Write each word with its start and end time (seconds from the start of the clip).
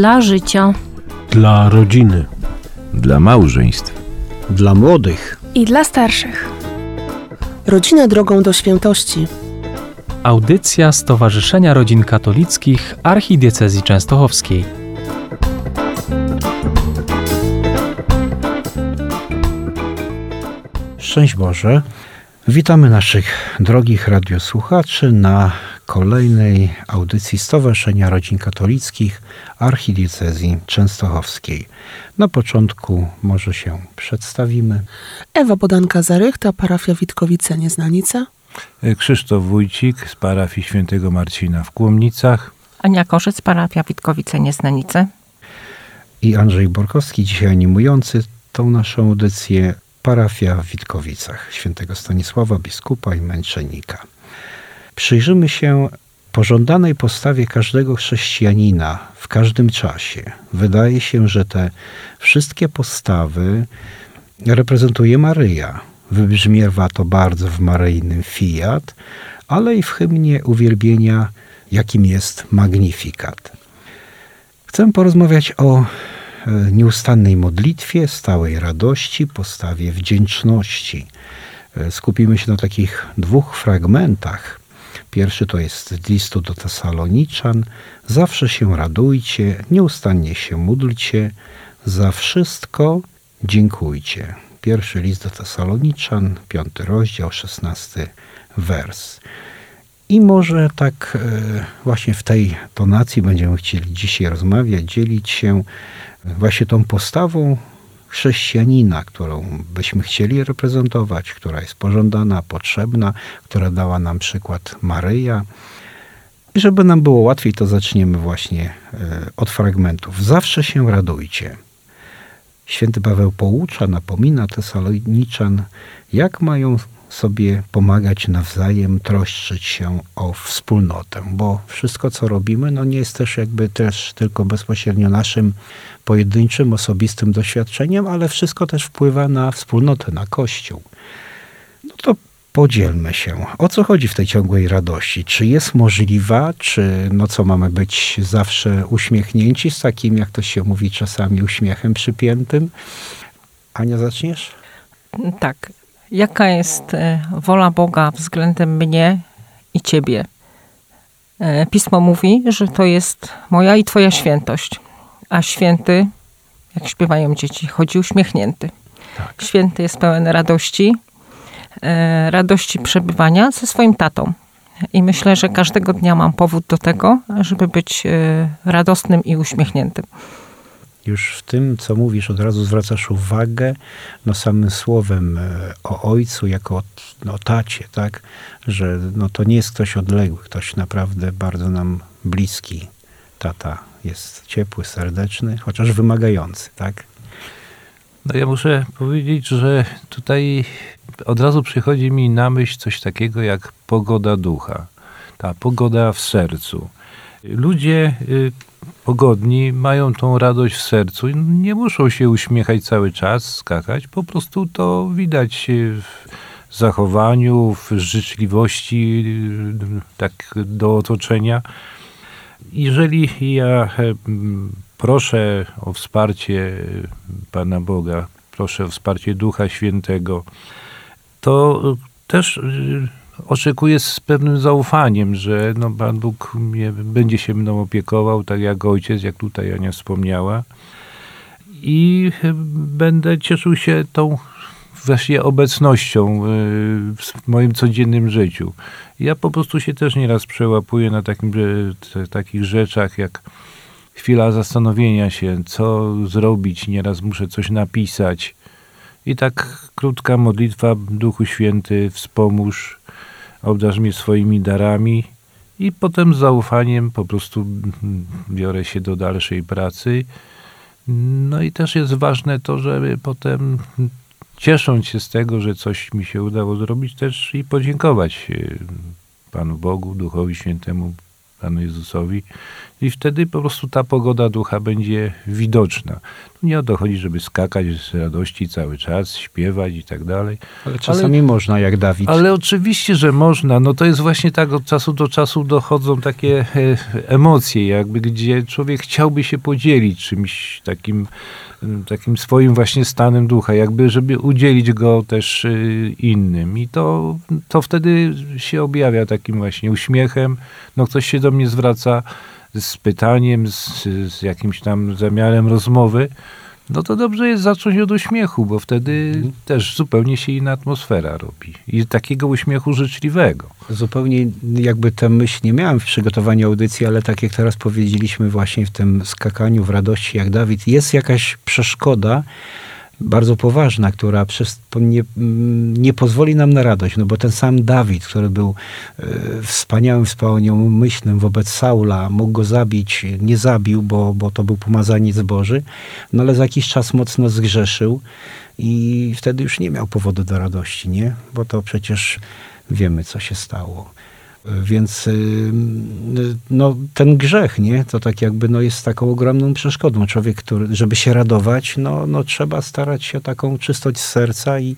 Dla 0.00 0.20
życia. 0.20 0.74
Dla 1.30 1.68
rodziny. 1.68 2.24
Dla 2.94 3.20
małżeństw. 3.20 3.94
Dla 4.50 4.74
młodych. 4.74 5.40
I 5.54 5.64
dla 5.64 5.84
starszych. 5.84 6.48
Rodzina 7.66 8.08
drogą 8.08 8.42
do 8.42 8.52
świętości. 8.52 9.26
Audycja 10.22 10.92
Stowarzyszenia 10.92 11.74
Rodzin 11.74 12.04
Katolickich 12.04 12.94
Archidiecezji 13.02 13.82
Częstochowskiej. 13.82 14.64
Szczęść 20.98 21.34
Boże. 21.34 21.82
Witamy 22.48 22.90
naszych 22.90 23.56
drogich 23.60 24.08
radiosłuchaczy 24.08 25.12
na 25.12 25.52
kolejnej 25.90 26.70
audycji 26.88 27.38
Stowarzyszenia 27.38 28.10
Rodzin 28.10 28.38
Katolickich 28.38 29.22
Archidiecezji 29.58 30.58
Częstochowskiej. 30.66 31.66
Na 32.18 32.28
początku 32.28 33.08
może 33.22 33.54
się 33.54 33.78
przedstawimy. 33.96 34.82
Ewa 35.34 35.56
Bodanka-Zarychta, 35.56 36.52
parafia 36.52 36.94
Witkowice 36.94 37.58
Nieznanica. 37.58 38.26
Krzysztof 38.98 39.44
Wójcik 39.44 40.08
z 40.10 40.16
parafii 40.16 40.66
świętego 40.66 41.10
Marcina 41.10 41.64
w 41.64 41.70
Kłomnicach. 41.70 42.50
Ania 42.78 43.04
Korzec, 43.04 43.40
parafia 43.40 43.82
Witkowice 43.82 44.40
Nieznanice. 44.40 45.06
I 46.22 46.36
Andrzej 46.36 46.68
Borkowski, 46.68 47.24
dzisiaj 47.24 47.48
animujący 47.48 48.22
tą 48.52 48.70
naszą 48.70 49.02
audycję 49.02 49.74
parafia 50.02 50.54
w 50.62 50.66
Witkowicach 50.66 51.48
świętego 51.52 51.94
Stanisława, 51.94 52.58
biskupa 52.58 53.14
i 53.14 53.20
męczennika. 53.20 54.06
Przyjrzymy 55.00 55.48
się 55.48 55.88
pożądanej 56.32 56.94
postawie 56.94 57.46
każdego 57.46 57.96
chrześcijanina 57.96 58.98
w 59.14 59.28
każdym 59.28 59.70
czasie. 59.70 60.22
Wydaje 60.52 61.00
się, 61.00 61.28
że 61.28 61.44
te 61.44 61.70
wszystkie 62.18 62.68
postawy 62.68 63.66
reprezentuje 64.46 65.18
Maryja. 65.18 65.80
Wybrzmiewa 66.10 66.88
to 66.88 67.04
bardzo 67.04 67.48
w 67.48 67.60
maryjnym 67.60 68.22
fiat, 68.22 68.94
ale 69.48 69.74
i 69.74 69.82
w 69.82 69.90
hymnie 69.90 70.44
uwielbienia, 70.44 71.28
jakim 71.72 72.06
jest 72.06 72.52
Magnifikat. 72.52 73.52
Chcę 74.66 74.92
porozmawiać 74.92 75.52
o 75.56 75.84
nieustannej 76.72 77.36
modlitwie, 77.36 78.08
stałej 78.08 78.60
radości, 78.60 79.26
postawie 79.26 79.92
wdzięczności. 79.92 81.06
Skupimy 81.90 82.38
się 82.38 82.50
na 82.50 82.56
takich 82.56 83.06
dwóch 83.18 83.56
fragmentach. 83.56 84.59
Pierwszy 85.10 85.46
to 85.46 85.58
jest 85.58 85.88
z 85.88 86.08
listu 86.08 86.40
do 86.40 86.54
Tesaloniczan. 86.54 87.64
Zawsze 88.06 88.48
się 88.48 88.76
radujcie, 88.76 89.64
nieustannie 89.70 90.34
się 90.34 90.56
módlcie, 90.56 91.30
za 91.84 92.12
wszystko 92.12 93.00
dziękujcie. 93.44 94.34
Pierwszy 94.60 95.00
list 95.00 95.22
do 95.24 95.30
Tesaloniczan, 95.30 96.38
piąty 96.48 96.84
rozdział, 96.84 97.32
szesnasty 97.32 98.08
wers. 98.56 99.20
I 100.08 100.20
może 100.20 100.68
tak 100.76 101.18
właśnie 101.84 102.14
w 102.14 102.22
tej 102.22 102.56
tonacji 102.74 103.22
będziemy 103.22 103.56
chcieli 103.56 103.92
dzisiaj 103.92 104.26
rozmawiać, 104.28 104.84
dzielić 104.84 105.30
się 105.30 105.62
właśnie 106.24 106.66
tą 106.66 106.84
postawą 106.84 107.56
chrześcijanina, 108.10 109.04
którą 109.04 109.64
byśmy 109.74 110.02
chcieli 110.02 110.44
reprezentować, 110.44 111.32
która 111.32 111.60
jest 111.60 111.74
pożądana, 111.74 112.42
potrzebna, 112.42 113.14
która 113.44 113.70
dała 113.70 113.98
nam 113.98 114.18
przykład 114.18 114.76
Maryja. 114.82 115.42
I 116.54 116.60
żeby 116.60 116.84
nam 116.84 117.02
było 117.02 117.20
łatwiej, 117.20 117.52
to 117.52 117.66
zaczniemy 117.66 118.18
właśnie 118.18 118.74
od 119.36 119.50
fragmentów. 119.50 120.24
Zawsze 120.24 120.64
się 120.64 120.90
radujcie. 120.90 121.56
Święty 122.66 123.00
Paweł 123.00 123.32
poucza, 123.32 123.86
napomina 123.86 124.46
Tesaloniczan, 124.46 125.62
jak 126.12 126.40
mają 126.40 126.76
sobie 127.10 127.62
pomagać 127.72 128.28
nawzajem, 128.28 129.00
troszczyć 129.00 129.64
się 129.64 130.00
o 130.16 130.32
wspólnotę, 130.32 131.22
bo 131.32 131.60
wszystko, 131.66 132.10
co 132.10 132.28
robimy, 132.28 132.70
no 132.70 132.84
nie 132.84 132.98
jest 132.98 133.16
też 133.16 133.36
jakby 133.36 133.68
też 133.68 134.12
tylko 134.14 134.44
bezpośrednio 134.44 135.08
naszym 135.08 135.52
pojedynczym, 136.04 136.72
osobistym 136.72 137.32
doświadczeniem, 137.32 138.06
ale 138.06 138.28
wszystko 138.28 138.66
też 138.66 138.84
wpływa 138.84 139.28
na 139.28 139.50
wspólnotę, 139.52 140.12
na 140.12 140.26
Kościół. 140.26 140.82
No 141.84 141.94
to 142.02 142.16
podzielmy 142.52 143.14
się. 143.14 143.46
O 143.58 143.68
co 143.68 143.84
chodzi 143.84 144.08
w 144.08 144.14
tej 144.14 144.26
ciągłej 144.26 144.68
radości? 144.68 145.24
Czy 145.24 145.46
jest 145.46 145.74
możliwa, 145.74 146.52
czy 146.58 147.08
no 147.12 147.26
co, 147.26 147.44
mamy 147.44 147.70
być 147.70 148.20
zawsze 148.22 148.86
uśmiechnięci 148.86 149.70
z 149.70 149.80
takim, 149.80 150.18
jak 150.18 150.30
to 150.30 150.42
się 150.42 150.62
mówi 150.62 150.90
czasami, 150.90 151.42
uśmiechem 151.42 151.94
przypiętym? 151.94 152.70
Ania, 153.74 153.98
zaczniesz? 153.98 154.50
Tak. 155.40 155.72
Jaka 156.10 156.48
jest 156.48 156.96
wola 157.32 157.70
Boga 157.70 158.10
względem 158.10 158.76
mnie 158.76 159.18
i 159.74 159.80
ciebie? 159.80 160.24
Pismo 161.70 162.00
mówi, 162.00 162.42
że 162.48 162.68
to 162.68 162.84
jest 162.84 163.28
moja 163.50 163.76
i 163.76 163.84
twoja 163.84 164.10
świętość. 164.10 164.80
A 165.28 165.42
święty, 165.42 166.06
jak 166.76 166.88
śpiewają 166.88 167.34
dzieci, 167.34 167.66
chodzi 167.66 167.98
uśmiechnięty. 167.98 168.70
Tak. 169.16 169.42
Święty 169.42 169.82
jest 169.82 169.96
pełen 169.96 170.26
radości, 170.26 170.94
radości 172.30 172.78
przebywania 172.78 173.50
ze 173.50 173.66
swoim 173.66 173.94
tatą. 173.94 174.32
I 174.92 175.02
myślę, 175.02 175.36
że 175.36 175.48
każdego 175.48 175.92
dnia 175.92 176.14
mam 176.14 176.32
powód 176.32 176.64
do 176.68 176.78
tego, 176.78 177.18
żeby 177.40 177.68
być 177.68 178.02
radosnym 178.64 179.24
i 179.24 179.36
uśmiechniętym. 179.36 180.04
Już 181.10 181.36
w 181.36 181.42
tym, 181.42 181.76
co 181.76 181.96
mówisz, 181.96 182.30
od 182.30 182.40
razu 182.40 182.64
zwracasz 182.64 183.10
uwagę 183.10 183.74
no, 184.26 184.34
samym 184.34 184.70
słowem 184.70 185.40
o 185.84 186.02
ojcu, 186.02 186.46
jako 186.46 186.76
o 186.76 186.82
no, 187.24 187.38
tacie, 187.38 187.84
tak? 187.92 188.22
Że 188.66 188.98
no, 189.16 189.28
to 189.28 189.44
nie 189.44 189.56
jest 189.56 189.72
ktoś 189.72 189.96
odległy, 189.96 190.38
ktoś 190.38 190.76
naprawdę 190.76 191.32
bardzo 191.32 191.70
nam 191.70 192.00
bliski. 192.24 192.88
Tata 193.38 193.78
jest 194.04 194.46
ciepły, 194.46 194.84
serdeczny, 194.84 195.58
chociaż 195.58 195.92
wymagający, 195.92 196.70
tak? 196.76 197.04
No 198.26 198.38
ja 198.38 198.46
muszę 198.46 198.86
powiedzieć, 198.98 199.48
że 199.48 199.84
tutaj 200.08 200.64
od 201.26 201.40
razu 201.40 201.62
przychodzi 201.62 202.10
mi 202.10 202.30
na 202.30 202.50
myśl 202.50 202.78
coś 202.78 203.00
takiego 203.00 203.42
jak 203.42 203.72
pogoda 203.86 204.36
ducha. 204.36 204.86
Ta 205.38 205.54
pogoda 205.54 206.12
w 206.12 206.20
sercu. 206.20 206.88
Ludzie 207.44 208.14
pogodni 209.10 209.72
mają 209.72 210.14
tą 210.14 210.38
radość 210.38 210.74
w 210.74 210.82
sercu 210.82 211.28
i 211.28 211.36
nie 211.36 211.74
muszą 211.74 212.10
się 212.10 212.28
uśmiechać 212.28 212.84
cały 212.84 213.12
czas, 213.12 213.54
skakać. 213.54 214.06
Po 214.06 214.22
prostu 214.22 214.66
to 214.66 215.10
widać 215.14 215.66
w 216.70 216.76
zachowaniu, 216.76 217.74
w 217.74 217.90
życzliwości 217.90 219.24
tak 220.16 220.32
do 220.56 220.96
otoczenia. 220.96 221.62
Jeżeli 222.72 223.54
ja 223.54 223.88
proszę 224.98 225.66
o 225.80 225.92
wsparcie 225.92 226.72
Pana 227.52 227.80
Boga, 227.80 228.26
proszę 228.50 228.84
o 228.84 228.88
wsparcie 228.88 229.34
Ducha 229.34 229.68
Świętego, 229.68 230.44
to 231.40 231.82
też 232.26 232.60
oczekuję 233.46 233.98
z 233.98 234.20
pewnym 234.20 234.58
zaufaniem, 234.58 235.34
że 235.34 235.74
no, 235.76 235.90
Pan 235.90 236.18
Bóg 236.18 236.54
mnie, 236.54 236.92
będzie 236.92 237.38
się 237.38 237.54
mną 237.54 237.80
opiekował, 237.80 238.44
tak 238.44 238.60
jak 238.60 238.84
ojciec, 238.84 239.22
jak 239.22 239.36
tutaj 239.36 239.72
Ania 239.72 239.92
wspomniała. 239.92 240.62
I 241.82 242.32
będę 242.74 243.38
cieszył 243.38 243.76
się 243.76 244.04
tą 244.12 244.38
właśnie 245.04 245.42
obecnością 245.42 246.42
w 247.16 247.48
moim 247.48 247.72
codziennym 247.72 248.30
życiu. 248.30 248.72
Ja 249.20 249.34
po 249.34 249.50
prostu 249.50 249.80
się 249.80 249.94
też 249.94 250.16
nieraz 250.16 250.46
przełapuję 250.46 251.10
na 251.10 251.22
takim, 251.22 251.52
takich 252.30 252.64
rzeczach, 252.64 253.18
jak 253.18 253.42
chwila 254.14 254.52
zastanowienia 254.52 255.30
się, 255.30 255.64
co 255.66 256.14
zrobić. 256.26 256.88
Nieraz 256.88 257.22
muszę 257.22 257.48
coś 257.48 257.70
napisać. 257.70 258.54
I 259.26 259.36
tak 259.36 259.86
krótka 259.94 260.36
modlitwa, 260.36 260.94
Duchu 261.10 261.46
Święty, 261.46 262.10
wspomóż, 262.10 263.00
obdarz 263.62 263.98
mnie 263.98 264.12
swoimi 264.12 264.60
darami 264.60 265.24
i 265.78 265.92
potem 265.92 266.34
z 266.34 266.38
zaufaniem 266.38 267.10
po 267.10 267.24
prostu 267.24 267.66
biorę 268.50 268.84
się 268.84 269.00
do 269.00 269.16
dalszej 269.16 269.62
pracy. 269.62 270.24
No 271.48 271.62
i 271.62 271.72
też 271.72 271.94
jest 271.94 272.14
ważne 272.14 272.60
to, 272.60 272.78
żeby 272.78 273.18
potem 273.22 273.78
ciesząc 274.56 275.06
się 275.06 275.20
z 275.20 275.28
tego, 275.28 275.60
że 275.60 275.74
coś 275.74 276.12
mi 276.14 276.24
się 276.24 276.42
udało 276.42 276.76
zrobić, 276.76 277.14
też 277.14 277.54
i 277.54 277.64
podziękować 277.64 278.48
Panu 279.50 279.76
Bogu, 279.76 280.14
Duchowi 280.14 280.54
Świętemu, 280.54 281.14
Panu 281.60 281.80
Jezusowi, 281.80 282.42
I 283.02 283.10
wtedy 283.10 283.46
po 283.46 283.60
prostu 283.60 283.88
ta 283.88 284.04
pogoda 284.04 284.48
ducha 284.48 284.80
będzie 284.80 285.32
widoczna. 285.46 286.20
Nie 286.62 286.78
o 286.78 286.82
to 286.82 286.96
chodzi, 286.96 287.16
żeby 287.16 287.40
skakać 287.40 287.86
z 287.86 288.14
radości 288.14 288.68
cały 288.68 288.98
czas, 288.98 289.36
śpiewać 289.36 289.94
i 289.94 290.04
tak 290.04 290.24
dalej. 290.24 290.58
Ale 290.86 290.98
czasami 290.98 291.42
można, 291.42 291.80
jak 291.80 291.96
Dawid. 291.96 292.28
Ale 292.28 292.54
oczywiście, 292.54 293.14
że 293.14 293.32
można. 293.32 293.80
No 293.80 293.94
to 293.94 294.04
jest 294.04 294.20
właśnie 294.20 294.52
tak, 294.52 294.72
od 294.72 294.84
czasu 294.84 295.12
do 295.12 295.28
czasu 295.28 295.64
dochodzą 295.64 296.20
takie 296.20 296.66
e, 296.76 296.96
emocje, 297.28 297.86
jakby 297.86 298.20
gdzie 298.20 298.62
człowiek 298.62 299.02
chciałby 299.02 299.44
się 299.44 299.58
podzielić 299.58 300.24
czymś 300.24 300.82
takim, 300.84 301.26
takim 302.06 302.36
swoim 302.36 302.74
właśnie 302.74 303.04
stanem 303.04 303.46
ducha, 303.46 303.74
jakby 303.74 304.10
żeby 304.10 304.38
udzielić 304.38 304.92
go 304.92 305.24
też 305.28 305.64
y, 305.64 306.14
innym. 306.18 306.78
I 306.78 306.88
to, 306.88 307.36
to 307.68 307.82
wtedy 307.82 308.34
się 308.56 308.82
objawia 308.82 309.26
takim 309.26 309.56
właśnie 309.56 309.90
uśmiechem. 309.90 310.56
No 310.96 311.06
ktoś 311.06 311.26
się 311.26 311.40
do 311.40 311.50
mnie 311.50 311.68
zwraca 311.68 312.22
z 312.74 312.96
pytaniem, 312.96 313.68
z, 313.68 314.02
z 314.32 314.42
jakimś 314.42 314.80
tam 314.80 315.16
zamiarem 315.16 315.68
rozmowy, 315.68 316.28
no 316.90 317.02
to 317.02 317.16
dobrze 317.16 317.48
jest 317.48 317.62
zacząć 317.62 317.98
od 317.98 318.10
uśmiechu, 318.10 318.66
bo 318.66 318.78
wtedy 318.78 319.42
też 319.64 319.96
zupełnie 319.96 320.36
się 320.36 320.52
inna 320.52 320.72
atmosfera 320.72 321.36
robi. 321.36 321.74
I 321.88 322.06
takiego 322.06 322.46
uśmiechu 322.46 322.92
życzliwego. 322.92 323.66
Zupełnie 323.90 324.46
jakby 324.74 325.12
tę 325.12 325.28
myśl 325.28 325.60
nie 325.64 325.72
miałem 325.72 326.00
w 326.00 326.04
przygotowaniu 326.04 326.66
audycji, 326.66 327.06
ale 327.06 327.22
tak 327.22 327.42
jak 327.42 327.54
teraz 327.54 327.76
powiedzieliśmy 327.76 328.50
właśnie 328.50 328.86
w 328.86 328.90
tym 328.90 329.22
skakaniu 329.24 329.84
w 329.84 329.90
radości 329.90 330.38
jak 330.38 330.50
Dawid, 330.50 330.88
jest 330.88 331.14
jakaś 331.14 331.58
przeszkoda 331.64 332.42
bardzo 333.20 333.56
poważna, 333.56 334.12
która 334.12 334.46
przez, 334.46 334.80
nie, 334.96 335.22
mm, 335.36 335.96
nie 335.96 336.14
pozwoli 336.14 336.54
nam 336.54 336.72
na 336.72 336.82
radość, 336.82 337.16
no 337.16 337.26
bo 337.26 337.36
ten 337.36 337.50
sam 337.50 337.84
Dawid, 337.84 338.26
który 338.26 338.50
był 338.50 338.74
e, 339.18 339.24
wspaniałym, 339.62 340.24
wspaniałomyślnym 340.26 341.38
wobec 341.38 341.68
Saula, 341.68 342.30
mógł 342.30 342.52
go 342.52 342.64
zabić, 342.64 343.26
nie 343.40 343.56
zabił, 343.56 344.02
bo, 344.02 344.34
bo 344.34 344.50
to 344.50 344.64
był 344.64 344.76
pomazaniec 344.76 345.40
Boży, 345.40 345.82
no 346.32 346.42
ale 346.42 346.54
za 346.54 346.62
jakiś 346.62 346.88
czas 346.88 347.14
mocno 347.14 347.48
zgrzeszył 347.48 348.20
i 348.78 349.34
wtedy 349.36 349.62
już 349.62 349.80
nie 349.80 349.90
miał 349.90 350.06
powodu 350.06 350.44
do 350.44 350.58
radości, 350.58 351.08
nie? 351.08 351.34
Bo 351.54 351.64
to 351.64 351.82
przecież 351.82 352.38
wiemy, 352.90 353.24
co 353.24 353.40
się 353.40 353.54
stało. 353.54 354.10
Więc 354.64 355.26
y, 355.26 355.72
no, 356.70 356.96
ten 357.14 357.36
grzech, 357.36 357.78
nie? 357.78 358.04
To 358.04 358.20
tak 358.20 358.42
jakby 358.42 358.68
no, 358.68 358.80
jest 358.80 359.04
taką 359.04 359.30
ogromną 359.30 359.74
przeszkodą. 359.74 360.26
Człowiek, 360.26 360.56
który, 360.56 360.86
żeby 360.90 361.16
się 361.16 361.34
radować, 361.34 361.94
no, 361.96 362.26
no 362.26 362.44
trzeba 362.44 362.82
starać 362.82 363.24
się 363.24 363.38
o 363.38 363.40
taką 363.40 363.78
czystość 363.78 364.18
serca 364.18 364.80
i 364.80 364.96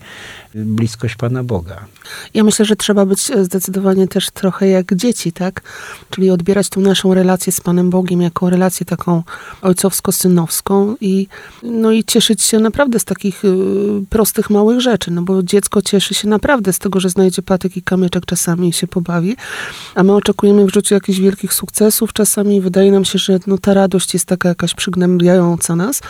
bliskość 0.54 1.16
Pana 1.16 1.44
Boga. 1.44 1.86
Ja 2.34 2.44
myślę, 2.44 2.64
że 2.64 2.76
trzeba 2.76 3.06
być 3.06 3.30
e, 3.30 3.44
zdecydowanie 3.44 4.08
też 4.08 4.30
trochę 4.30 4.68
jak 4.68 4.94
dzieci, 4.94 5.32
tak? 5.32 5.62
Czyli 6.10 6.30
odbierać 6.30 6.68
tą 6.68 6.80
naszą 6.80 7.14
relację 7.14 7.52
z 7.52 7.60
Panem 7.60 7.90
Bogiem 7.90 8.22
jako 8.22 8.50
relację 8.50 8.86
taką 8.86 9.22
ojcowsko-synowską 9.62 10.94
i, 11.00 11.26
no 11.62 11.92
i 11.92 12.04
cieszyć 12.04 12.42
się 12.42 12.58
naprawdę 12.58 12.98
z 12.98 13.04
takich 13.04 13.44
y, 13.44 13.48
prostych, 14.10 14.50
małych 14.50 14.80
rzeczy, 14.80 15.10
no 15.10 15.22
bo 15.22 15.42
dziecko 15.42 15.82
cieszy 15.82 16.14
się 16.14 16.28
naprawdę 16.28 16.72
z 16.72 16.78
tego, 16.78 17.00
że 17.00 17.08
znajdzie 17.08 17.42
patyk 17.42 17.76
i 17.76 17.82
kamyczek 17.82 18.26
czasami 18.26 18.68
i 18.68 18.72
się 18.72 18.86
pobawi, 18.86 19.36
a 19.94 20.02
my 20.02 20.12
oczekujemy 20.12 20.64
w 20.64 20.72
życiu 20.72 20.94
jakichś 20.94 21.18
wielkich 21.18 21.54
sukcesów 21.54 22.12
czasami 22.12 22.60
wydaje 22.60 22.92
nam 22.92 23.04
się, 23.04 23.18
że 23.18 23.38
no, 23.46 23.58
ta 23.58 23.74
radość 23.74 24.14
jest 24.14 24.26
taka 24.26 24.48
jakaś 24.48 24.74
przygnębiająca 24.74 25.76
nas. 25.76 26.00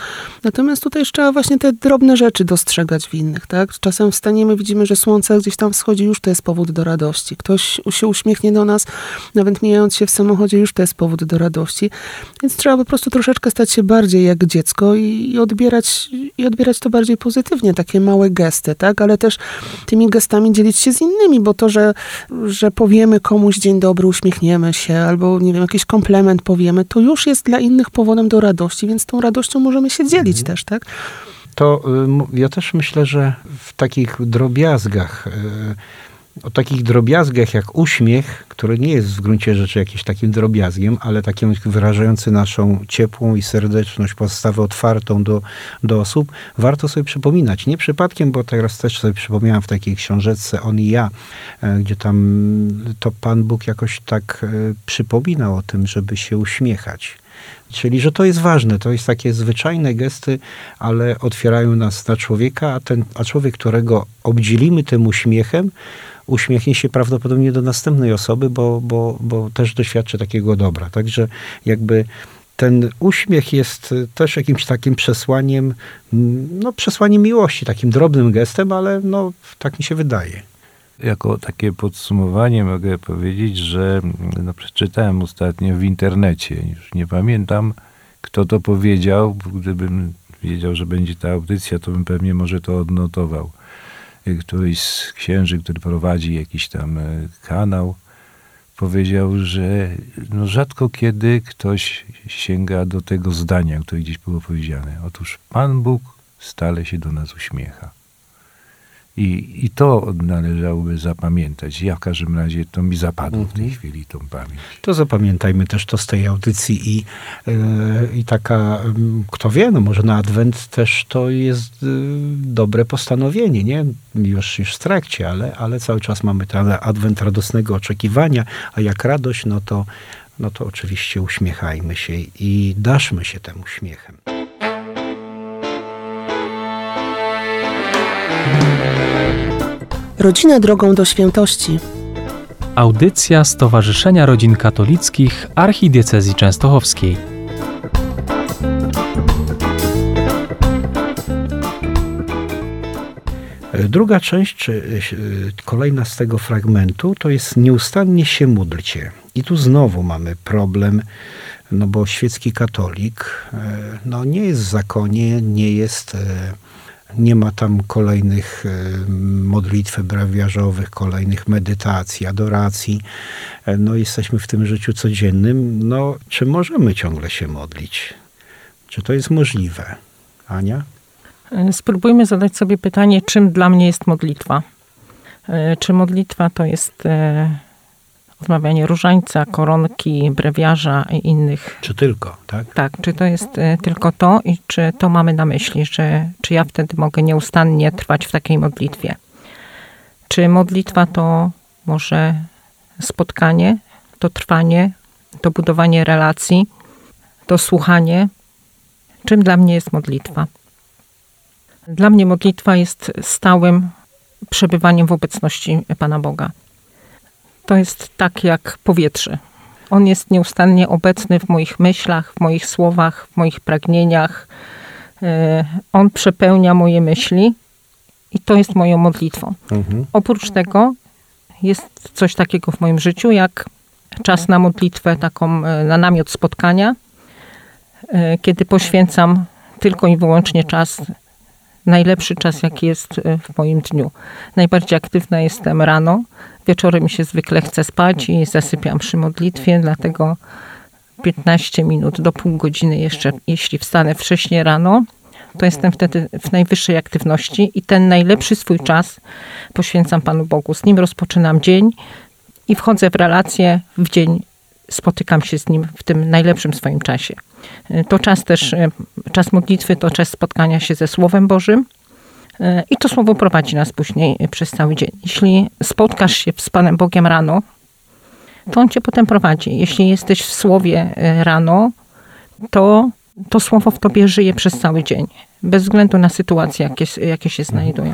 Natomiast 0.43 0.83
tutaj 0.83 1.03
trzeba 1.13 1.31
właśnie 1.31 1.59
te 1.59 1.73
drobne 1.73 2.17
rzeczy 2.17 2.45
dostrzegać 2.45 3.07
w 3.07 3.13
innych, 3.13 3.47
tak? 3.47 3.69
Czasem 3.79 4.11
wstaniemy, 4.11 4.55
widzimy, 4.55 4.85
że 4.85 4.95
słońce 4.95 5.39
gdzieś 5.39 5.55
tam 5.55 5.73
wschodzi, 5.73 6.03
już 6.03 6.19
to 6.19 6.29
jest 6.29 6.41
powód 6.41 6.71
do 6.71 6.83
radości. 6.83 7.35
Ktoś 7.37 7.81
się 7.89 8.07
uśmiechnie 8.07 8.51
do 8.51 8.65
nas, 8.65 8.85
nawet 9.35 9.61
mijając 9.61 9.95
się 9.95 10.05
w 10.05 10.09
samochodzie, 10.09 10.57
już 10.57 10.73
to 10.73 10.83
jest 10.83 10.93
powód 10.93 11.23
do 11.23 11.37
radości. 11.37 11.89
Więc 12.41 12.55
trzeba 12.55 12.77
po 12.77 12.85
prostu 12.85 13.09
troszeczkę 13.09 13.51
stać 13.51 13.71
się 13.71 13.83
bardziej 13.83 14.23
jak 14.23 14.45
dziecko 14.45 14.95
i, 14.95 15.31
i 15.33 15.39
odbierać, 15.39 16.09
i 16.37 16.45
odbierać 16.45 16.79
to 16.79 16.89
bardziej 16.89 17.17
pozytywnie, 17.17 17.73
takie 17.73 17.99
małe 17.99 18.29
gesty, 18.29 18.75
tak? 18.75 19.01
Ale 19.01 19.17
też 19.17 19.37
tymi 19.85 20.09
gestami 20.09 20.51
dzielić 20.51 20.77
się 20.77 20.93
z 20.93 21.01
innymi, 21.01 21.39
bo 21.39 21.53
to, 21.53 21.69
że, 21.69 21.93
że 22.45 22.71
powiemy 22.71 23.19
komuś 23.19 23.32
dzień 23.57 23.79
dobry, 23.79 24.07
uśmiechniemy 24.07 24.73
się, 24.73 24.97
albo 24.97 25.39
nie 25.39 25.53
wiem, 25.53 25.61
jakiś 25.61 25.85
komplement 25.85 26.41
powiemy, 26.41 26.85
to 26.85 26.99
już 26.99 27.27
jest 27.27 27.45
dla 27.45 27.59
innych 27.59 27.89
powodem 27.89 28.29
do 28.29 28.39
radości, 28.39 28.87
więc 28.87 29.05
tą 29.05 29.21
radością 29.21 29.59
możemy 29.59 29.89
się 29.89 30.07
dzielić 30.07 30.37
Mhm. 30.39 30.45
też, 30.45 30.63
tak? 30.63 30.85
To 31.55 31.81
y, 32.33 32.39
ja 32.39 32.49
też 32.49 32.73
myślę, 32.73 33.05
że 33.05 33.33
w 33.59 33.73
takich 33.73 34.17
drobiazgach, 34.19 35.27
y, 35.27 35.31
o 36.43 36.51
takich 36.51 36.83
drobiazgach 36.83 37.53
jak 37.53 37.75
uśmiech, 37.75 38.45
który 38.49 38.79
nie 38.79 38.93
jest 38.93 39.07
w 39.07 39.21
gruncie 39.21 39.55
rzeczy 39.55 39.79
jakimś 39.79 40.03
takim 40.03 40.31
drobiazgiem, 40.31 40.97
ale 41.01 41.21
takim 41.21 41.53
wyrażający 41.65 42.31
naszą 42.31 42.85
ciepłą 42.87 43.35
i 43.35 43.41
serdeczność, 43.41 44.13
postawę 44.13 44.61
otwartą 44.61 45.23
do, 45.23 45.41
do 45.83 46.01
osób, 46.01 46.31
warto 46.57 46.87
sobie 46.87 47.03
przypominać. 47.03 47.67
Nie 47.67 47.77
przypadkiem, 47.77 48.31
bo 48.31 48.43
teraz 48.43 48.77
też 48.77 48.99
sobie 48.99 49.13
przypomniałem 49.13 49.61
w 49.61 49.67
takiej 49.67 49.95
książeczce 49.95 50.61
On 50.61 50.79
i 50.79 50.87
ja, 50.87 51.09
e, 51.61 51.79
gdzie 51.79 51.95
tam 51.95 52.67
to 52.99 53.11
Pan 53.21 53.43
Bóg 53.43 53.67
jakoś 53.67 53.99
tak 53.99 54.43
e, 54.43 54.73
przypominał 54.85 55.55
o 55.55 55.61
tym, 55.61 55.87
żeby 55.87 56.17
się 56.17 56.37
uśmiechać. 56.37 57.22
Czyli, 57.71 58.01
że 58.01 58.11
to 58.11 58.25
jest 58.25 58.39
ważne, 58.39 58.79
to 58.79 58.91
jest 58.91 59.05
takie 59.05 59.33
zwyczajne 59.33 59.93
gesty, 59.93 60.39
ale 60.79 61.19
otwierają 61.19 61.75
nas 61.75 62.07
na 62.07 62.17
człowieka, 62.17 62.73
a, 62.73 62.79
ten, 62.79 63.05
a 63.15 63.23
człowiek, 63.23 63.53
którego 63.53 64.05
obdzielimy 64.23 64.83
tym 64.83 65.07
uśmiechem, 65.07 65.71
uśmiechnie 66.27 66.75
się 66.75 66.89
prawdopodobnie 66.89 67.51
do 67.51 67.61
następnej 67.61 68.13
osoby, 68.13 68.49
bo, 68.49 68.81
bo, 68.81 69.17
bo 69.19 69.49
też 69.53 69.73
doświadczy 69.73 70.17
takiego 70.17 70.55
dobra. 70.55 70.89
Także 70.89 71.27
jakby 71.65 72.05
ten 72.55 72.89
uśmiech 72.99 73.53
jest 73.53 73.93
też 74.15 74.35
jakimś 74.35 74.65
takim 74.65 74.95
przesłaniem, 74.95 75.73
no 76.59 76.73
przesłaniem 76.73 77.21
miłości, 77.21 77.65
takim 77.65 77.89
drobnym 77.89 78.31
gestem, 78.31 78.71
ale 78.71 79.01
no 79.03 79.33
tak 79.59 79.79
mi 79.79 79.85
się 79.85 79.95
wydaje. 79.95 80.52
Jako 81.03 81.37
takie 81.37 81.73
podsumowanie 81.73 82.63
mogę 82.63 82.97
powiedzieć, 82.97 83.57
że 83.57 84.01
no, 84.43 84.53
przeczytałem 84.53 85.21
ostatnio 85.21 85.75
w 85.75 85.83
internecie, 85.83 86.55
już 86.55 86.93
nie 86.93 87.07
pamiętam 87.07 87.73
kto 88.23 88.45
to 88.45 88.59
powiedział, 88.59 89.37
gdybym 89.53 90.13
wiedział, 90.43 90.75
że 90.75 90.85
będzie 90.85 91.15
ta 91.15 91.31
audycja, 91.31 91.79
to 91.79 91.91
bym 91.91 92.05
pewnie 92.05 92.33
może 92.33 92.61
to 92.61 92.77
odnotował. 92.77 93.51
Któryś 94.39 94.79
z 94.79 95.13
księży, 95.13 95.59
który 95.59 95.79
prowadzi 95.79 96.33
jakiś 96.33 96.67
tam 96.67 96.97
e, 96.97 97.27
kanał, 97.41 97.95
powiedział, 98.77 99.37
że 99.37 99.89
no 100.29 100.47
rzadko 100.47 100.89
kiedy 100.89 101.41
ktoś 101.41 102.05
sięga 102.27 102.85
do 102.85 103.01
tego 103.01 103.31
zdania, 103.31 103.79
które 103.79 104.01
gdzieś 104.01 104.17
było 104.17 104.41
powiedziane. 104.41 104.97
Otóż 105.07 105.39
Pan 105.49 105.81
Bóg 105.81 106.01
stale 106.39 106.85
się 106.85 106.97
do 106.97 107.11
nas 107.11 107.33
uśmiecha. 107.33 107.91
I, 109.17 109.59
I 109.65 109.69
to 109.69 110.13
należałoby 110.23 110.97
zapamiętać. 110.97 111.81
Ja 111.81 111.95
w 111.95 111.99
każdym 111.99 112.37
razie 112.37 112.65
to 112.65 112.83
mi 112.83 112.95
zapadło 112.95 113.45
w 113.45 113.53
tej 113.53 113.71
chwili 113.71 114.05
tą 114.05 114.19
pamięć. 114.19 114.59
To 114.81 114.93
zapamiętajmy 114.93 115.67
też 115.67 115.85
to 115.85 115.97
z 115.97 116.05
tej 116.05 116.27
audycji 116.27 116.97
i, 116.97 117.05
yy, 117.47 118.09
i 118.13 118.25
taka, 118.25 118.79
mm, 118.85 119.23
kto 119.31 119.49
wie, 119.49 119.71
no 119.71 119.81
może 119.81 120.03
na 120.03 120.17
Adwent 120.17 120.67
też 120.67 121.05
to 121.09 121.29
jest 121.29 121.81
yy, 121.81 121.89
dobre 122.35 122.85
postanowienie, 122.85 123.63
nie? 123.63 123.85
Już, 124.15 124.59
już 124.59 124.75
w 124.75 124.79
trakcie, 124.79 125.29
ale, 125.29 125.55
ale 125.55 125.79
cały 125.79 126.01
czas 126.01 126.23
mamy 126.23 126.47
ten 126.47 126.73
Adwent 126.81 127.21
radosnego 127.21 127.75
oczekiwania, 127.75 128.45
a 128.73 128.81
jak 128.81 129.03
radość, 129.03 129.45
no 129.45 129.61
to, 129.61 129.85
no 130.39 130.51
to 130.51 130.65
oczywiście 130.65 131.21
uśmiechajmy 131.21 131.95
się 131.95 132.13
i 132.39 132.75
daszmy 132.77 133.25
się 133.25 133.39
tym 133.39 133.61
uśmiechem. 133.61 134.42
Rodzina 140.23 140.59
drogą 140.59 140.95
do 140.95 141.05
świętości. 141.05 141.79
Audycja 142.75 143.43
Stowarzyszenia 143.43 144.25
Rodzin 144.25 144.55
Katolickich 144.55 145.47
Archidiecezji 145.55 146.35
Częstochowskiej. 146.35 147.17
Druga 153.89 154.19
część, 154.19 154.55
czy 154.55 154.71
y, 154.71 155.51
kolejna 155.65 156.05
z 156.05 156.15
tego 156.15 156.37
fragmentu, 156.37 157.15
to 157.19 157.29
jest 157.29 157.57
nieustannie 157.57 158.25
się 158.25 158.47
módlcie. 158.47 159.11
I 159.35 159.43
tu 159.43 159.55
znowu 159.57 160.03
mamy 160.03 160.35
problem, 160.43 161.01
no 161.71 161.87
bo 161.87 162.05
świecki 162.05 162.51
katolik 162.51 163.25
e, 163.53 163.57
no 164.05 164.25
nie 164.25 164.45
jest 164.45 164.61
w 164.61 164.69
zakonie, 164.69 165.41
nie 165.41 165.71
jest, 165.71 166.15
e, 166.15 166.53
nie 167.17 167.35
ma 167.35 167.51
tam 167.51 167.83
kolejnych 167.87 168.65
e, 168.65 169.11
modlitw 169.43 170.01
brawiarzowych, 170.01 170.89
kolejnych 170.89 171.47
medytacji, 171.47 172.25
adoracji. 172.27 173.01
E, 173.65 173.77
No 173.77 173.95
jesteśmy 173.95 174.39
w 174.39 174.47
tym 174.47 174.65
życiu 174.65 174.93
codziennym. 174.93 175.87
No 175.87 176.15
czy 176.29 176.45
możemy 176.45 176.95
ciągle 176.95 177.29
się 177.29 177.47
modlić? 177.47 178.13
Czy 178.87 179.01
to 179.01 179.13
jest 179.13 179.29
możliwe? 179.29 179.95
Ania? 180.47 180.83
E, 181.51 181.73
Spróbujmy 181.73 182.25
zadać 182.25 182.57
sobie 182.57 182.77
pytanie, 182.77 183.21
czym 183.21 183.51
dla 183.51 183.69
mnie 183.69 183.85
jest 183.87 184.07
modlitwa. 184.07 184.63
Czy 185.79 185.93
modlitwa 185.93 186.49
to 186.49 186.65
jest 186.65 187.03
odmawianie 188.41 188.87
różańca, 188.87 189.45
koronki, 189.45 190.31
brewiarza 190.31 191.05
i 191.11 191.27
innych. 191.27 191.77
Czy 191.81 191.93
tylko, 191.93 192.37
tak? 192.47 192.73
Tak, 192.73 192.91
czy 193.01 193.13
to 193.13 193.23
jest 193.23 193.57
e, 193.57 193.77
tylko 193.77 194.11
to 194.11 194.39
i 194.45 194.57
czy 194.67 194.93
to 194.99 195.09
mamy 195.09 195.33
na 195.33 195.45
myśli, 195.45 195.85
że 195.85 196.29
czy 196.41 196.53
ja 196.53 196.63
wtedy 196.63 196.95
mogę 196.97 197.23
nieustannie 197.23 197.91
trwać 197.91 198.25
w 198.25 198.31
takiej 198.31 198.57
modlitwie? 198.57 199.15
Czy 200.27 200.49
modlitwa 200.49 201.05
to 201.05 201.51
może 201.85 202.35
spotkanie, 203.01 203.77
to 204.19 204.29
trwanie, 204.29 204.91
to 205.41 205.51
budowanie 205.51 206.03
relacji, 206.03 206.67
to 207.45 207.57
słuchanie? 207.57 208.27
Czym 209.25 209.43
dla 209.43 209.57
mnie 209.57 209.73
jest 209.73 209.93
modlitwa? 209.93 210.47
Dla 211.87 212.09
mnie 212.09 212.25
modlitwa 212.25 212.75
jest 212.75 213.11
stałym 213.21 213.89
przebywaniem 214.49 215.07
w 215.07 215.11
obecności 215.11 215.85
Pana 215.99 216.19
Boga. 216.19 216.51
To 217.65 217.75
jest 217.75 218.17
tak 218.17 218.43
jak 218.43 218.77
powietrze. 218.83 219.37
On 219.89 220.07
jest 220.07 220.31
nieustannie 220.31 220.89
obecny 220.89 221.39
w 221.39 221.49
moich 221.49 221.79
myślach, 221.79 222.33
w 222.33 222.41
moich 222.41 222.65
słowach, 222.65 223.27
w 223.31 223.37
moich 223.37 223.59
pragnieniach. 223.59 224.47
E, 225.23 225.65
On 225.93 226.09
przepełnia 226.09 226.73
moje 226.73 227.01
myśli 227.01 227.53
i 228.31 228.39
to 228.39 228.55
jest 228.55 228.75
moją 228.75 228.97
modlitwą. 228.97 229.53
Mhm. 229.71 230.05
Oprócz 230.13 230.51
tego 230.51 230.93
jest 231.63 232.09
coś 232.13 232.35
takiego 232.35 232.71
w 232.71 232.81
moim 232.81 232.99
życiu, 232.99 233.31
jak 233.31 233.65
czas 234.23 234.47
na 234.47 234.59
modlitwę, 234.59 235.15
taką 235.15 235.65
e, 235.65 235.83
na 235.83 235.97
namiot 235.97 236.29
spotkania, 236.29 236.95
e, 238.07 238.37
kiedy 238.37 238.65
poświęcam 238.65 239.45
tylko 239.79 240.07
i 240.07 240.17
wyłącznie 240.17 240.63
czas, 240.63 241.01
najlepszy 241.85 242.35
czas, 242.35 242.63
jaki 242.63 242.85
jest 242.85 243.21
w 243.39 243.57
moim 243.57 243.81
dniu. 243.81 244.11
Najbardziej 244.55 244.97
aktywna 244.97 245.41
jestem 245.41 245.81
rano, 245.81 246.23
wieczorem 246.67 247.09
się 247.09 247.23
zwykle 247.23 247.61
chce 247.61 247.83
spać 247.83 248.29
i 248.29 248.45
zasypiam 248.45 248.99
przy 248.99 249.17
modlitwie, 249.17 249.79
dlatego 249.79 250.37
15 251.23 251.83
minut 251.83 252.21
do 252.21 252.31
pół 252.31 252.57
godziny 252.57 252.97
jeszcze, 252.97 253.31
jeśli 253.47 253.77
wstanę 253.77 254.15
wcześniej 254.15 254.63
rano, 254.63 255.03
to 255.57 255.65
jestem 255.65 255.91
wtedy 255.91 256.29
w 256.41 256.51
najwyższej 256.51 256.97
aktywności 256.97 257.71
i 257.75 257.81
ten 257.81 258.07
najlepszy 258.07 258.55
swój 258.55 258.79
czas 258.79 259.21
poświęcam 259.73 260.21
Panu 260.21 260.45
Bogu. 260.45 260.73
Z 260.73 260.85
Nim 260.85 260.99
rozpoczynam 260.99 261.61
dzień 261.61 261.89
i 262.67 262.75
wchodzę 262.75 263.09
w 263.09 263.15
relację 263.15 263.79
w 263.97 264.09
dzień, 264.09 264.43
spotykam 264.91 265.41
się 265.41 265.59
z 265.59 265.69
Nim 265.69 265.87
w 265.97 266.03
tym 266.03 266.29
najlepszym 266.29 266.73
swoim 266.73 266.99
czasie. 266.99 267.33
To 268.09 268.19
czas 268.19 268.43
też, 268.43 268.75
czas 269.31 269.51
modlitwy 269.51 269.95
to 269.95 270.11
czas 270.11 270.29
spotkania 270.29 270.79
się 270.79 270.95
ze 270.95 271.07
Słowem 271.07 271.47
Bożym 271.47 271.85
i 272.89 272.97
to 272.97 273.09
Słowo 273.09 273.35
prowadzi 273.35 273.75
nas 273.75 273.91
później 273.91 274.37
przez 274.51 274.71
cały 274.71 274.95
dzień. 274.95 275.09
Jeśli 275.23 275.69
spotkasz 275.83 276.37
się 276.37 276.51
z 276.57 276.69
Panem 276.69 276.97
Bogiem 276.97 277.27
rano, 277.27 277.61
to 278.71 278.81
On 278.81 278.89
cię 278.89 279.01
potem 279.01 279.25
prowadzi. 279.25 279.77
Jeśli 279.77 280.09
jesteś 280.09 280.41
w 280.41 280.53
Słowie 280.53 281.13
e, 281.15 281.43
rano, 281.43 281.91
to 282.69 283.09
to 283.49 283.59
słowo 283.59 283.91
w 283.91 283.99
tobie 283.99 284.27
żyje 284.27 284.53
przez 284.53 284.79
cały 284.79 285.03
dzień, 285.03 285.27
bez 285.63 285.83
względu 285.83 286.17
na 286.17 286.29
sytuacje, 286.29 286.89
jakie, 286.89 287.25
jakie 287.25 287.49
się 287.49 287.63
znajdują. 287.63 288.11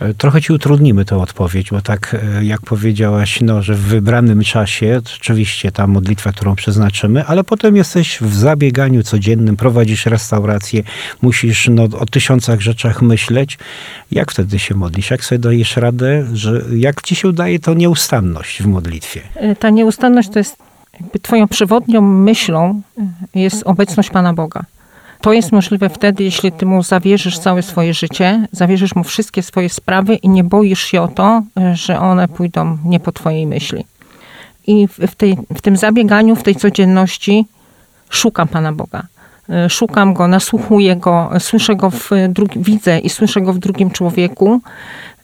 E, 0.00 0.14
Trochę 0.14 0.42
ci 0.42 0.52
utrudnimy 0.52 1.04
tę 1.04 1.16
odpowiedź, 1.16 1.70
bo 1.70 1.80
tak 1.80 2.16
e, 2.38 2.44
jak 2.44 2.60
powiedziałaś, 2.60 3.38
no, 3.40 3.62
że 3.62 3.74
w 3.74 3.80
wybranym 3.80 4.42
czasie, 4.42 5.00
oczywiście 5.20 5.72
ta 5.72 5.86
modlitwa, 5.86 6.32
którą 6.32 6.54
przeznaczymy, 6.54 7.24
ale 7.24 7.44
potem 7.44 7.76
jesteś 7.76 8.18
w 8.20 8.34
zabieganiu 8.34 9.02
codziennym, 9.02 9.56
prowadzisz 9.56 10.06
restaurację, 10.06 10.82
musisz 11.22 11.68
no, 11.68 11.82
o 11.82 12.06
tysiącach 12.06 12.60
rzeczach 12.60 13.02
myśleć. 13.02 13.58
Jak 14.10 14.32
wtedy 14.32 14.58
się 14.58 14.74
modlisz? 14.74 15.10
Jak 15.10 15.24
sobie 15.24 15.38
dajesz 15.38 15.76
radę? 15.76 16.24
Że, 16.32 16.62
jak 16.76 17.02
ci 17.02 17.14
się 17.14 17.28
udaje 17.28 17.58
to 17.58 17.74
nieustanność 17.74 18.62
w 18.62 18.66
modlitwie? 18.66 19.20
E, 19.34 19.56
Ta 19.56 19.70
nieustanność 19.70 20.28
to 20.28 20.38
jest 20.38 20.56
jakby 21.00 21.18
twoją 21.18 21.48
przewodnią 21.48 22.00
myślą 22.00 22.82
jest 23.34 23.62
obecność 23.66 24.10
Pana 24.10 24.32
Boga. 24.34 24.64
To 25.22 25.32
jest 25.32 25.52
możliwe 25.52 25.88
wtedy, 25.88 26.24
jeśli 26.24 26.52
ty 26.52 26.66
mu 26.66 26.82
zawierzysz 26.82 27.38
całe 27.38 27.62
swoje 27.62 27.94
życie, 27.94 28.46
zawierzysz 28.52 28.94
mu 28.94 29.04
wszystkie 29.04 29.42
swoje 29.42 29.68
sprawy 29.68 30.14
i 30.14 30.28
nie 30.28 30.44
boisz 30.44 30.80
się 30.80 31.02
o 31.02 31.08
to, 31.08 31.42
e, 31.60 31.76
że 31.76 32.00
one 32.00 32.28
pójdą 32.28 32.78
nie 32.84 33.00
po 33.00 33.12
twojej 33.12 33.46
myśli. 33.46 33.84
I 34.66 34.88
w, 34.88 35.14
tej, 35.14 35.36
w 35.54 35.60
tym 35.60 35.76
zabieganiu, 35.76 36.36
w 36.36 36.42
tej 36.42 36.56
codzienności 36.56 37.46
szukam 38.10 38.48
Pana 38.48 38.72
Boga. 38.72 39.02
E, 39.48 39.70
Szukam 39.70 40.14
go, 40.14 40.28
nasłuchuję 40.28 40.96
go, 40.96 41.30
słyszę 41.38 41.76
go 41.76 41.90
w 41.90 42.10
drugi, 42.28 42.60
widzę 42.60 42.98
i 42.98 43.10
słyszę 43.10 43.40
go 43.40 43.52
w 43.52 43.58
drugim 43.58 43.90
człowieku. 43.90 44.60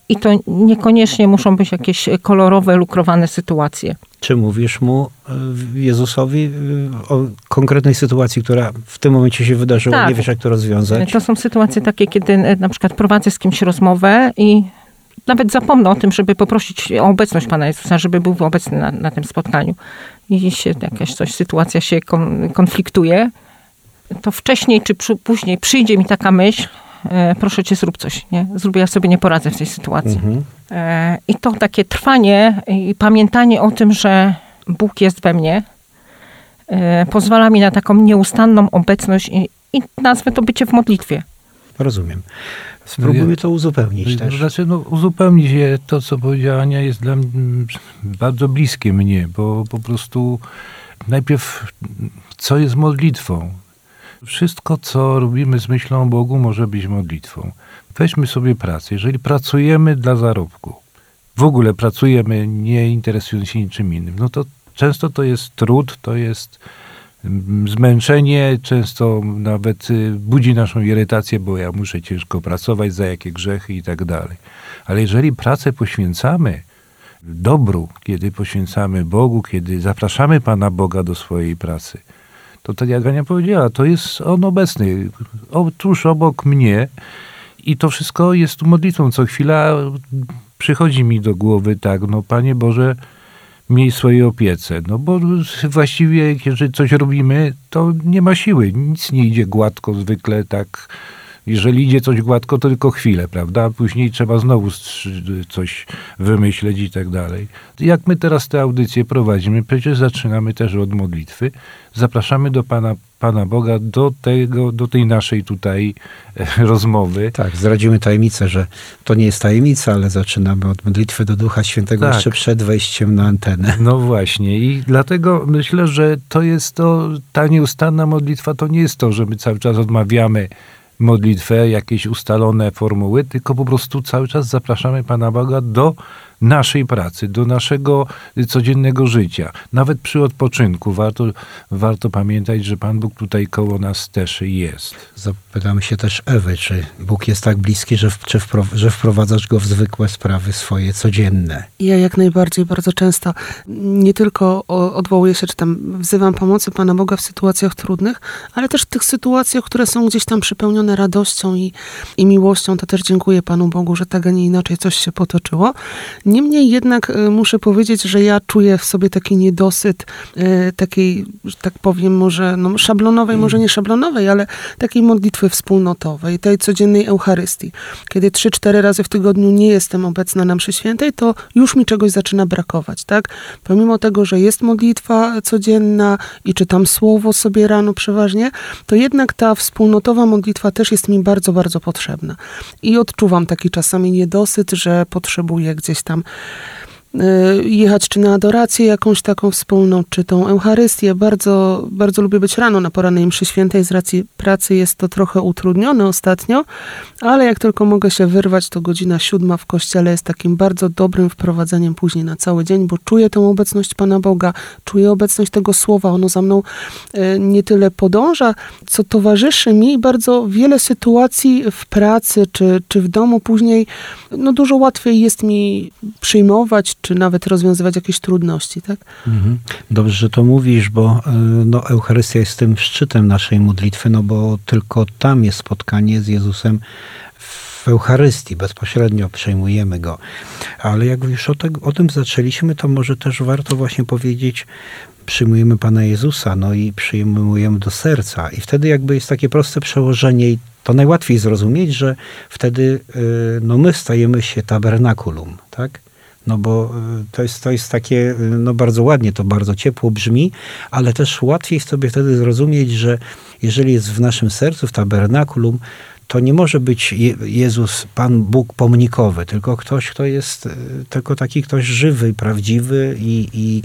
I 0.09 0.17
to 0.17 0.31
niekoniecznie 0.47 1.29
muszą 1.29 1.57
być 1.57 1.73
jakieś 1.73 2.09
kolorowe, 2.23 2.77
lukrowane 2.77 3.29
sytuacje. 3.29 3.95
Czy 4.21 4.37
mówisz 4.37 4.81
mu, 4.81 5.11
e, 5.29 5.33
Jezusowi, 5.75 6.51
e, 7.09 7.15
o 7.15 7.27
konkretnej 7.49 7.95
sytuacji, 7.95 8.43
która 8.43 8.73
w 8.87 8.99
tym 8.99 9.13
momencie 9.13 9.45
się 9.45 9.57
wydarzyła, 9.57 9.97
Tak. 9.97 10.09
nie 10.09 10.15
wiesz 10.15 10.27
jak 10.27 10.39
to 10.39 10.49
rozwiązać? 10.49 11.13
To 11.13 11.21
są 11.21 11.37
sytuacje 11.37 11.83
takie, 11.83 12.07
kiedy 12.07 12.33
e, 12.33 12.57
na 12.57 12.69
przykład 12.69 12.95
prowadzę 12.95 13.31
z 13.31 13.39
kimś 13.39 13.63
rozmowę 13.63 14.33
i 14.37 14.63
nawet 15.27 15.53
zapomnę 15.53 15.91
o 15.91 15.95
tym, 15.95 16.13
żeby 16.13 16.35
poprosić 16.35 16.93
o 16.93 17.05
obecność 17.05 17.47
Pana 17.47 17.67
Jezusa, 17.67 17.99
żeby 17.99 18.21
był 18.21 18.37
obecny 18.41 18.79
na, 18.79 18.91
na 18.91 19.11
tym 19.11 19.25
spotkaniu. 19.25 19.75
I 20.31 20.51
się 20.51 20.75
jakaś 20.83 21.15
coś, 21.15 21.35
sytuacja 21.35 21.81
się 21.81 22.01
kon, 22.01 22.49
konfliktuje, 22.49 23.31
to 24.23 24.31
wcześniej 24.31 24.83
czy 24.83 24.95
przy, 24.95 25.17
później 25.17 25.59
przyjdzie 25.59 25.99
mi 25.99 26.05
taka 26.05 26.31
myśl, 26.31 26.69
proszę 27.41 27.65
cię, 27.65 27.77
zrób 27.77 27.97
coś, 27.97 28.27
nie? 28.33 28.47
Zrób, 28.55 28.77
ja 28.77 28.87
sobie 28.87 29.09
nie 29.09 29.19
poradzę 29.19 29.51
w 29.51 29.57
tej 29.57 29.67
sytuacji. 29.67 30.15
Mhm. 30.15 30.45
E, 30.71 31.19
I 31.29 31.35
to 31.35 31.53
takie 31.53 31.85
trwanie 31.85 32.63
i 32.67 32.95
pamiętanie 32.95 33.63
o 33.63 33.71
tym, 33.71 33.93
że 33.93 34.35
Bóg 34.69 35.01
jest 35.01 35.23
we 35.23 35.35
mnie, 35.35 35.63
e, 36.67 37.07
pozwala 37.07 37.51
mi 37.51 37.61
na 37.61 37.71
taką 37.71 37.95
nieustanną 37.95 38.71
obecność 38.71 39.29
i, 39.29 39.49
i 39.73 39.83
nazwę 40.03 40.33
to 40.33 40.43
bycie 40.43 40.67
w 40.67 40.73
modlitwie. 40.73 41.23
Rozumiem. 41.79 42.23
Spróbujmy 42.85 43.37
to 43.37 43.51
uzupełnić 43.51 44.19
też. 44.19 44.39
Znaczy, 44.39 44.67
no, 44.67 44.79
uzupełnić 44.79 45.51
je 45.51 45.79
to, 45.87 46.01
co 46.01 46.19
powiedziała 46.19 46.63
Ania, 46.63 46.81
jest 46.81 47.01
dla 47.01 47.17
mnie 47.17 47.27
bardzo 48.03 48.49
bliskie 48.49 48.93
mnie, 48.93 49.29
bo 49.37 49.65
po 49.71 49.79
prostu 49.79 50.41
najpierw, 51.09 51.73
co 52.37 52.59
jest 52.59 52.75
modlitwą? 52.77 53.51
Wszystko, 54.27 54.79
co 54.79 55.21
robimy 55.21 55.61
z 55.61 55.69
myślą 55.69 56.03
o 56.03 56.07
Bogu, 56.07 56.39
może 56.39 56.67
być 56.67 56.87
modlitwą. 56.87 57.53
Weźmy 57.99 58.27
sobie 58.27 58.55
pracę. 58.55 58.95
Jeżeli 58.95 59.19
pracujemy 59.19 59.97
dla 59.97 60.17
zarobku, 60.17 60.75
w 61.37 61.43
ogóle 61.43 61.75
pracujemy 61.75 62.47
nie 62.47 62.89
interesując 62.89 63.49
się 63.49 63.59
niczym 63.59 63.95
innym, 63.95 64.15
no 64.19 64.29
to 64.29 64.45
często 64.75 65.11
to 65.11 65.23
jest 65.23 65.57
trud, 65.57 65.99
to 66.03 66.17
jest 66.17 66.59
mm, 67.25 67.69
zmęczenie, 67.69 68.59
często 68.63 69.21
nawet 69.25 69.91
y, 69.91 70.11
budzi 70.11 70.55
naszą 70.55 70.81
irytację, 70.81 71.41
bo 71.41 71.59
ja 71.59 71.73
muszę 71.73 72.03
ciężko 72.03 72.41
pracować, 72.41 72.95
za 72.95 73.07
jakie 73.07 73.33
grzechy 73.33 73.75
i 73.75 73.83
tak 73.83 74.05
dalej. 74.05 74.37
Ale 74.87 75.01
jeżeli 75.01 75.33
pracę 75.33 75.73
poświęcamy 75.73 76.63
dobru, 77.23 77.89
kiedy 78.05 78.33
poświęcamy 78.33 79.05
Bogu, 79.05 79.43
kiedy 79.43 79.81
zapraszamy 79.81 80.41
Pana 80.41 80.71
Boga 80.71 81.03
do 81.03 81.15
swojej 81.15 81.57
pracy, 81.57 81.99
to 82.63 82.75
tak 82.75 82.89
jak 82.89 83.07
Ania 83.07 83.25
powiedziała, 83.25 83.71
to 83.71 83.85
jest 83.85 84.21
On 84.21 84.45
obecny, 84.45 85.11
o, 85.51 85.71
tuż 85.79 86.07
obok 86.07 86.45
mnie 86.45 86.89
i 87.65 87.77
to 87.77 87.91
wszystko 87.91 88.35
jest 88.35 88.63
modlitwą. 88.63 89.13
Co 89.13 89.25
chwila 89.27 89.77
przychodzi 90.59 91.05
mi 91.05 91.21
do 91.21 91.35
głowy 91.35 91.77
tak, 91.77 92.01
no 92.01 92.23
Panie 92.23 92.55
Boże, 92.55 92.97
miej 93.71 93.91
swojej 93.91 94.23
opiece. 94.23 94.83
No 94.87 94.99
bo 94.99 95.21
właściwie, 95.65 96.37
jeżeli 96.47 96.73
coś 96.73 96.93
robimy, 96.93 97.55
to 97.71 97.93
nie 98.05 98.23
ma 98.23 98.35
siły. 98.35 98.73
Nic 98.73 99.13
nie 99.13 99.25
idzie 99.25 99.47
gładko 99.47 99.95
zwykle 99.95 100.45
tak. 100.45 100.89
Jeżeli 101.49 101.85
idzie 101.85 102.01
coś 102.01 102.23
gładko, 102.23 102.59
to 102.59 102.69
tylko 102.69 102.91
chwilę, 102.91 103.29
prawda? 103.29 103.71
Później 103.71 104.11
trzeba 104.11 104.39
znowu 104.39 104.69
coś 105.49 105.87
wymyśleć 106.19 106.79
i 106.79 106.91
tak 106.91 107.09
dalej. 107.09 107.47
Jak 107.81 108.07
my 108.07 108.17
teraz 108.17 108.49
te 108.49 108.61
audycje 108.61 109.05
prowadzimy, 109.05 109.65
przecież 109.65 109.99
zaczynamy 109.99 110.55
też 110.55 110.75
od 110.75 110.93
modlitwy. 110.95 111.51
Zapraszamy 111.95 112.51
do 112.51 112.65
Pana, 112.65 112.95
Pana 113.19 113.47
Boga 113.47 113.79
do, 113.79 114.13
tego, 114.23 114.73
do 114.73 114.89
tej 114.89 115.07
naszej 115.07 115.45
tutaj 115.45 115.95
e, 116.37 116.47
rozmowy. 116.67 117.31
Tak, 117.33 117.57
zdradzimy 117.57 117.99
tajemnicę, 117.99 118.49
że 118.49 118.67
to 119.05 119.15
nie 119.15 119.25
jest 119.25 119.43
tajemnica, 119.43 119.93
ale 119.93 120.11
zaczynamy 120.11 120.69
od 120.69 120.85
modlitwy 120.85 121.25
do 121.25 121.37
Ducha 121.37 121.65
Świętego 121.65 122.07
Tak. 122.07 122.15
jeszcze 122.15 122.31
przed 122.31 122.63
wejściem 122.63 123.15
na 123.15 123.27
antenę. 123.27 123.77
No 123.81 123.99
właśnie 123.99 124.59
i 124.59 124.83
dlatego 124.87 125.45
myślę, 125.47 125.87
że 125.87 126.17
to 126.29 126.43
jest 126.43 126.75
to, 126.75 127.09
ta 127.33 127.47
nieustanna 127.47 128.07
modlitwa 128.07 128.55
to 128.55 128.67
nie 128.67 128.81
jest 128.81 128.97
to, 128.97 129.13
że 129.13 129.27
my 129.27 129.37
cały 129.37 129.59
czas 129.59 129.77
odmawiamy 129.77 130.49
modlitwę, 130.99 131.69
jakieś 131.69 132.07
ustalone 132.07 132.71
formuły, 132.71 133.25
tylko 133.25 133.55
po 133.55 133.65
prostu 133.65 134.03
cały 134.03 134.29
czas 134.29 134.47
zapraszamy 134.47 135.05
Pana 135.05 135.31
Boga 135.31 135.61
do 135.61 135.95
naszej 136.41 136.87
pracy, 136.87 137.29
do 137.29 137.45
naszego 137.45 138.07
codziennego 138.49 139.07
życia. 139.07 139.53
Nawet 139.73 140.01
przy 140.01 140.23
odpoczynku 140.23 140.93
warto, 140.93 141.25
warto 141.71 142.11
pamiętać, 142.11 142.65
że 142.65 142.77
Pan 142.77 143.01
Bóg 143.01 143.15
tutaj 143.15 143.47
koło 143.47 143.79
nas 143.79 144.09
też 144.09 144.41
jest. 144.41 144.95
Zapytamy 145.17 145.83
się 145.83 145.97
też 145.97 146.23
Ewy, 146.27 146.57
czy 146.57 146.87
Bóg 147.01 147.29
jest 147.29 147.45
tak 147.45 147.57
bliski, 147.57 147.97
że, 147.97 148.11
czy 148.27 148.41
wpro, 148.41 148.67
że 148.73 148.91
wprowadzasz 148.91 149.47
go 149.47 149.61
w 149.61 149.67
zwykłe 149.67 150.09
sprawy 150.09 150.53
swoje 150.53 150.93
codzienne? 150.93 151.65
Ja 151.81 151.99
jak 151.99 152.17
najbardziej, 152.17 152.65
bardzo 152.65 152.93
często 152.93 153.35
nie 153.69 154.15
tylko 154.15 154.65
odwołuję 154.95 155.35
się, 155.35 155.47
czy 155.47 155.57
tam 155.57 155.79
wzywam 155.99 156.35
pomocy 156.35 156.71
Pana 156.71 156.95
Boga 156.95 157.17
w 157.17 157.21
sytuacjach 157.21 157.75
trudnych, 157.75 158.21
ale 158.55 158.69
też 158.69 158.83
w 158.83 158.87
tych 158.87 159.05
sytuacjach, 159.05 159.65
które 159.65 159.87
są 159.87 160.07
gdzieś 160.07 160.25
tam 160.25 160.41
przypełnione 160.41 160.97
radością 160.97 161.55
i, 161.55 161.73
i 162.17 162.27
miłością, 162.27 162.77
to 162.77 162.87
też 162.87 163.03
dziękuję 163.03 163.43
Panu 163.43 163.69
Bogu, 163.69 163.97
że 163.97 164.07
tak, 164.07 164.27
a 164.27 164.31
nie 164.31 164.47
inaczej 164.47 164.77
coś 164.77 164.97
się 164.97 165.13
potoczyło. 165.13 165.75
Niemniej 166.29 166.71
jednak 166.71 167.11
y, 167.11 167.31
muszę 167.31 167.59
powiedzieć, 167.59 168.03
że 168.03 168.23
ja 168.23 168.41
czuję 168.47 168.79
w 168.79 168.85
sobie 168.85 169.11
taki 169.11 169.37
niedosyt 169.37 170.07
y, 170.37 170.73
takiej, 170.77 171.27
że 171.45 171.57
tak 171.63 171.79
powiem, 171.79 172.17
może 172.17 172.57
no, 172.57 172.79
szablonowej, 172.79 173.37
może 173.37 173.59
nie 173.59 173.69
szablonowej, 173.69 174.29
ale 174.29 174.47
takiej 174.79 175.03
modlitwy 175.03 175.49
wspólnotowej, 175.49 176.39
tej 176.39 176.59
codziennej 176.59 177.07
Eucharystii. 177.07 177.73
Kiedy 178.09 178.31
trzy, 178.31 178.51
cztery 178.51 178.83
razy 178.83 179.03
w 179.03 179.09
tygodniu 179.09 179.51
nie 179.51 179.69
jestem 179.69 180.05
obecna 180.05 180.45
na 180.45 180.55
mszy 180.55 180.73
świętej, 180.73 181.13
to 181.13 181.35
już 181.55 181.77
mi 181.77 181.85
czegoś 181.85 182.11
zaczyna 182.11 182.47
brakować, 182.47 183.05
tak? 183.05 183.29
Pomimo 183.65 183.99
tego, 183.99 184.25
że 184.25 184.41
jest 184.41 184.63
modlitwa 184.63 185.41
codzienna 185.41 186.19
i 186.45 186.55
czytam 186.55 186.87
słowo 186.87 187.33
sobie 187.33 187.69
rano 187.69 187.95
przeważnie, 187.95 188.51
to 188.87 188.95
jednak 188.95 189.33
ta 189.33 189.55
wspólnotowa 189.55 190.27
modlitwa 190.27 190.71
też 190.71 190.93
jest 190.93 191.09
mi 191.09 191.23
bardzo, 191.23 191.53
bardzo 191.53 191.81
potrzebna. 191.81 192.37
I 192.83 192.99
odczuwam 192.99 193.47
taki 193.47 193.71
czasami 193.71 194.13
niedosyt, 194.13 194.71
że 194.71 195.07
potrzebuję 195.11 195.75
gdzieś 195.75 196.03
tam 196.03 196.18
program. 196.23 196.88
Jechać 197.65 198.09
czy 198.09 198.21
na 198.21 198.35
adorację 198.35 198.87
jakąś 198.87 199.23
taką 199.23 199.51
wspólną, 199.51 200.03
czy 200.09 200.25
tą 200.25 200.49
Eucharystię. 200.49 201.15
Bardzo, 201.15 201.85
bardzo 201.91 202.23
lubię 202.23 202.41
być 202.41 202.59
rano 202.59 202.81
na 202.81 202.91
porannej 202.91 203.27
mszy 203.27 203.45
świętej. 203.45 203.85
Z 203.85 203.91
racji 203.91 204.25
pracy 204.37 204.75
jest 204.75 204.95
to 204.95 205.09
trochę 205.09 205.41
utrudnione 205.41 206.07
ostatnio, 206.07 206.65
ale 207.21 207.45
jak 207.45 207.59
tylko 207.59 207.85
mogę 207.85 208.11
się 208.11 208.27
wyrwać, 208.27 208.69
to 208.69 208.81
godzina 208.81 209.19
siódma 209.19 209.57
w 209.57 209.67
kościele 209.67 210.11
jest 210.11 210.25
takim 210.25 210.57
bardzo 210.57 210.89
dobrym 210.89 211.31
wprowadzeniem 211.31 211.95
później 211.95 212.25
na 212.25 212.37
cały 212.37 212.65
dzień, 212.65 212.87
bo 212.87 212.97
czuję 213.05 213.31
tą 213.31 213.51
obecność 213.51 213.95
Pana 213.95 214.21
Boga, 214.21 214.53
czuję 214.85 215.11
obecność 215.11 215.51
tego 215.51 215.73
słowa. 215.73 216.11
Ono 216.11 216.29
za 216.29 216.43
mną 216.43 216.63
y, 217.15 217.39
nie 217.39 217.63
tyle 217.63 217.91
podąża, 217.91 218.55
co 218.87 219.05
towarzyszy 219.05 219.73
mi 219.73 219.99
bardzo 219.99 220.47
wiele 220.49 220.79
sytuacji 220.79 221.65
w 221.73 221.87
pracy 221.87 222.47
czy, 222.53 222.83
czy 222.89 223.01
w 223.01 223.09
domu 223.09 223.41
później 223.41 223.87
no 224.31 224.53
dużo 224.53 224.77
łatwiej 224.77 225.21
jest 225.21 225.43
mi 225.43 225.91
przyjmować, 226.21 226.97
czy 227.03 227.15
nawet 227.15 227.47
rozwiązywać 227.47 227.97
jakieś 227.97 228.21
trudności, 228.21 228.83
tak? 228.83 228.99
Mhm. 229.27 229.59
Dobrze, 229.91 230.15
że 230.15 230.31
to 230.31 230.45
mówisz, 230.45 230.91
bo 230.91 231.21
e, 231.27 231.33
no, 231.67 231.89
Eucharystia 231.89 232.39
jest 232.39 232.59
tym 232.59 232.77
szczytem 232.77 233.27
naszej 233.27 233.61
modlitwy, 233.61 234.11
no 234.11 234.23
bo 234.23 234.59
tylko 234.67 235.07
tam 235.19 235.45
jest 235.45 235.59
spotkanie 235.59 236.21
z 236.21 236.29
Jezusem 236.29 236.81
w 237.39 237.89
Eucharystii, 237.89 238.57
bezpośrednio 238.57 239.29
przejmujemy 239.29 240.01
Go. 240.01 240.19
Ale 240.79 241.07
jak 241.07 241.25
już 241.25 241.51
o, 241.51 241.55
te, 241.55 241.69
o 241.83 241.93
tym 241.93 242.11
zaczęliśmy, 242.11 242.75
to 242.75 242.89
może 242.89 243.17
też 243.17 243.43
warto 243.43 243.77
właśnie 243.77 244.05
powiedzieć, 244.05 244.67
przyjmujemy 245.27 245.79
Pana 245.79 246.05
Jezusa, 246.05 246.57
no 246.57 246.75
i 246.75 246.93
przyjmujemy 246.93 247.79
do 247.79 247.91
serca. 247.91 248.51
I 248.51 248.61
wtedy 248.61 248.89
jakby 248.89 249.15
jest 249.15 249.29
takie 249.29 249.49
proste 249.49 249.81
przełożenie 249.81 250.51
i 250.51 250.59
to 250.85 250.95
najłatwiej 250.95 251.39
zrozumieć, 251.39 251.95
że 251.95 252.17
wtedy 252.49 253.01
y, 253.17 253.61
no 253.63 253.79
my 253.79 253.93
stajemy 253.93 254.43
się 254.43 254.63
tabernakulum, 254.63 255.57
tak? 255.71 256.01
No 256.49 256.59
bo 256.59 256.91
y, 257.21 257.25
to 257.33 257.43
jest, 257.43 257.63
to 257.63 257.71
jest 257.71 257.91
takie, 257.91 258.17
y, 258.17 258.37
no 258.39 258.75
bardzo 258.75 259.03
ładnie, 259.03 259.33
to 259.33 259.45
bardzo 259.45 259.75
ciepło 259.75 260.11
brzmi, 260.11 260.53
ale 260.91 261.13
też 261.13 261.43
łatwiej 261.43 261.81
sobie 261.81 262.11
wtedy 262.11 262.37
zrozumieć, 262.37 262.91
że 262.91 263.19
jeżeli 263.63 263.93
jest 263.93 264.13
w 264.13 264.21
naszym 264.21 264.51
sercu, 264.51 264.87
w 264.87 264.93
tabernakulum, 264.93 265.79
to 266.27 266.41
nie 266.41 266.55
może 266.55 266.81
być 266.81 267.15
Jezus, 267.43 268.07
Pan 268.15 268.43
Bóg 268.43 268.73
pomnikowy, 268.75 269.47
tylko 269.47 269.77
ktoś, 269.77 270.11
kto 270.11 270.25
jest, 270.25 270.67
y, 270.67 270.71
tylko 271.09 271.37
taki 271.37 271.63
ktoś 271.63 271.85
żywy, 271.85 272.35
prawdziwy 272.35 273.17
i, 273.21 273.49
i 273.53 273.83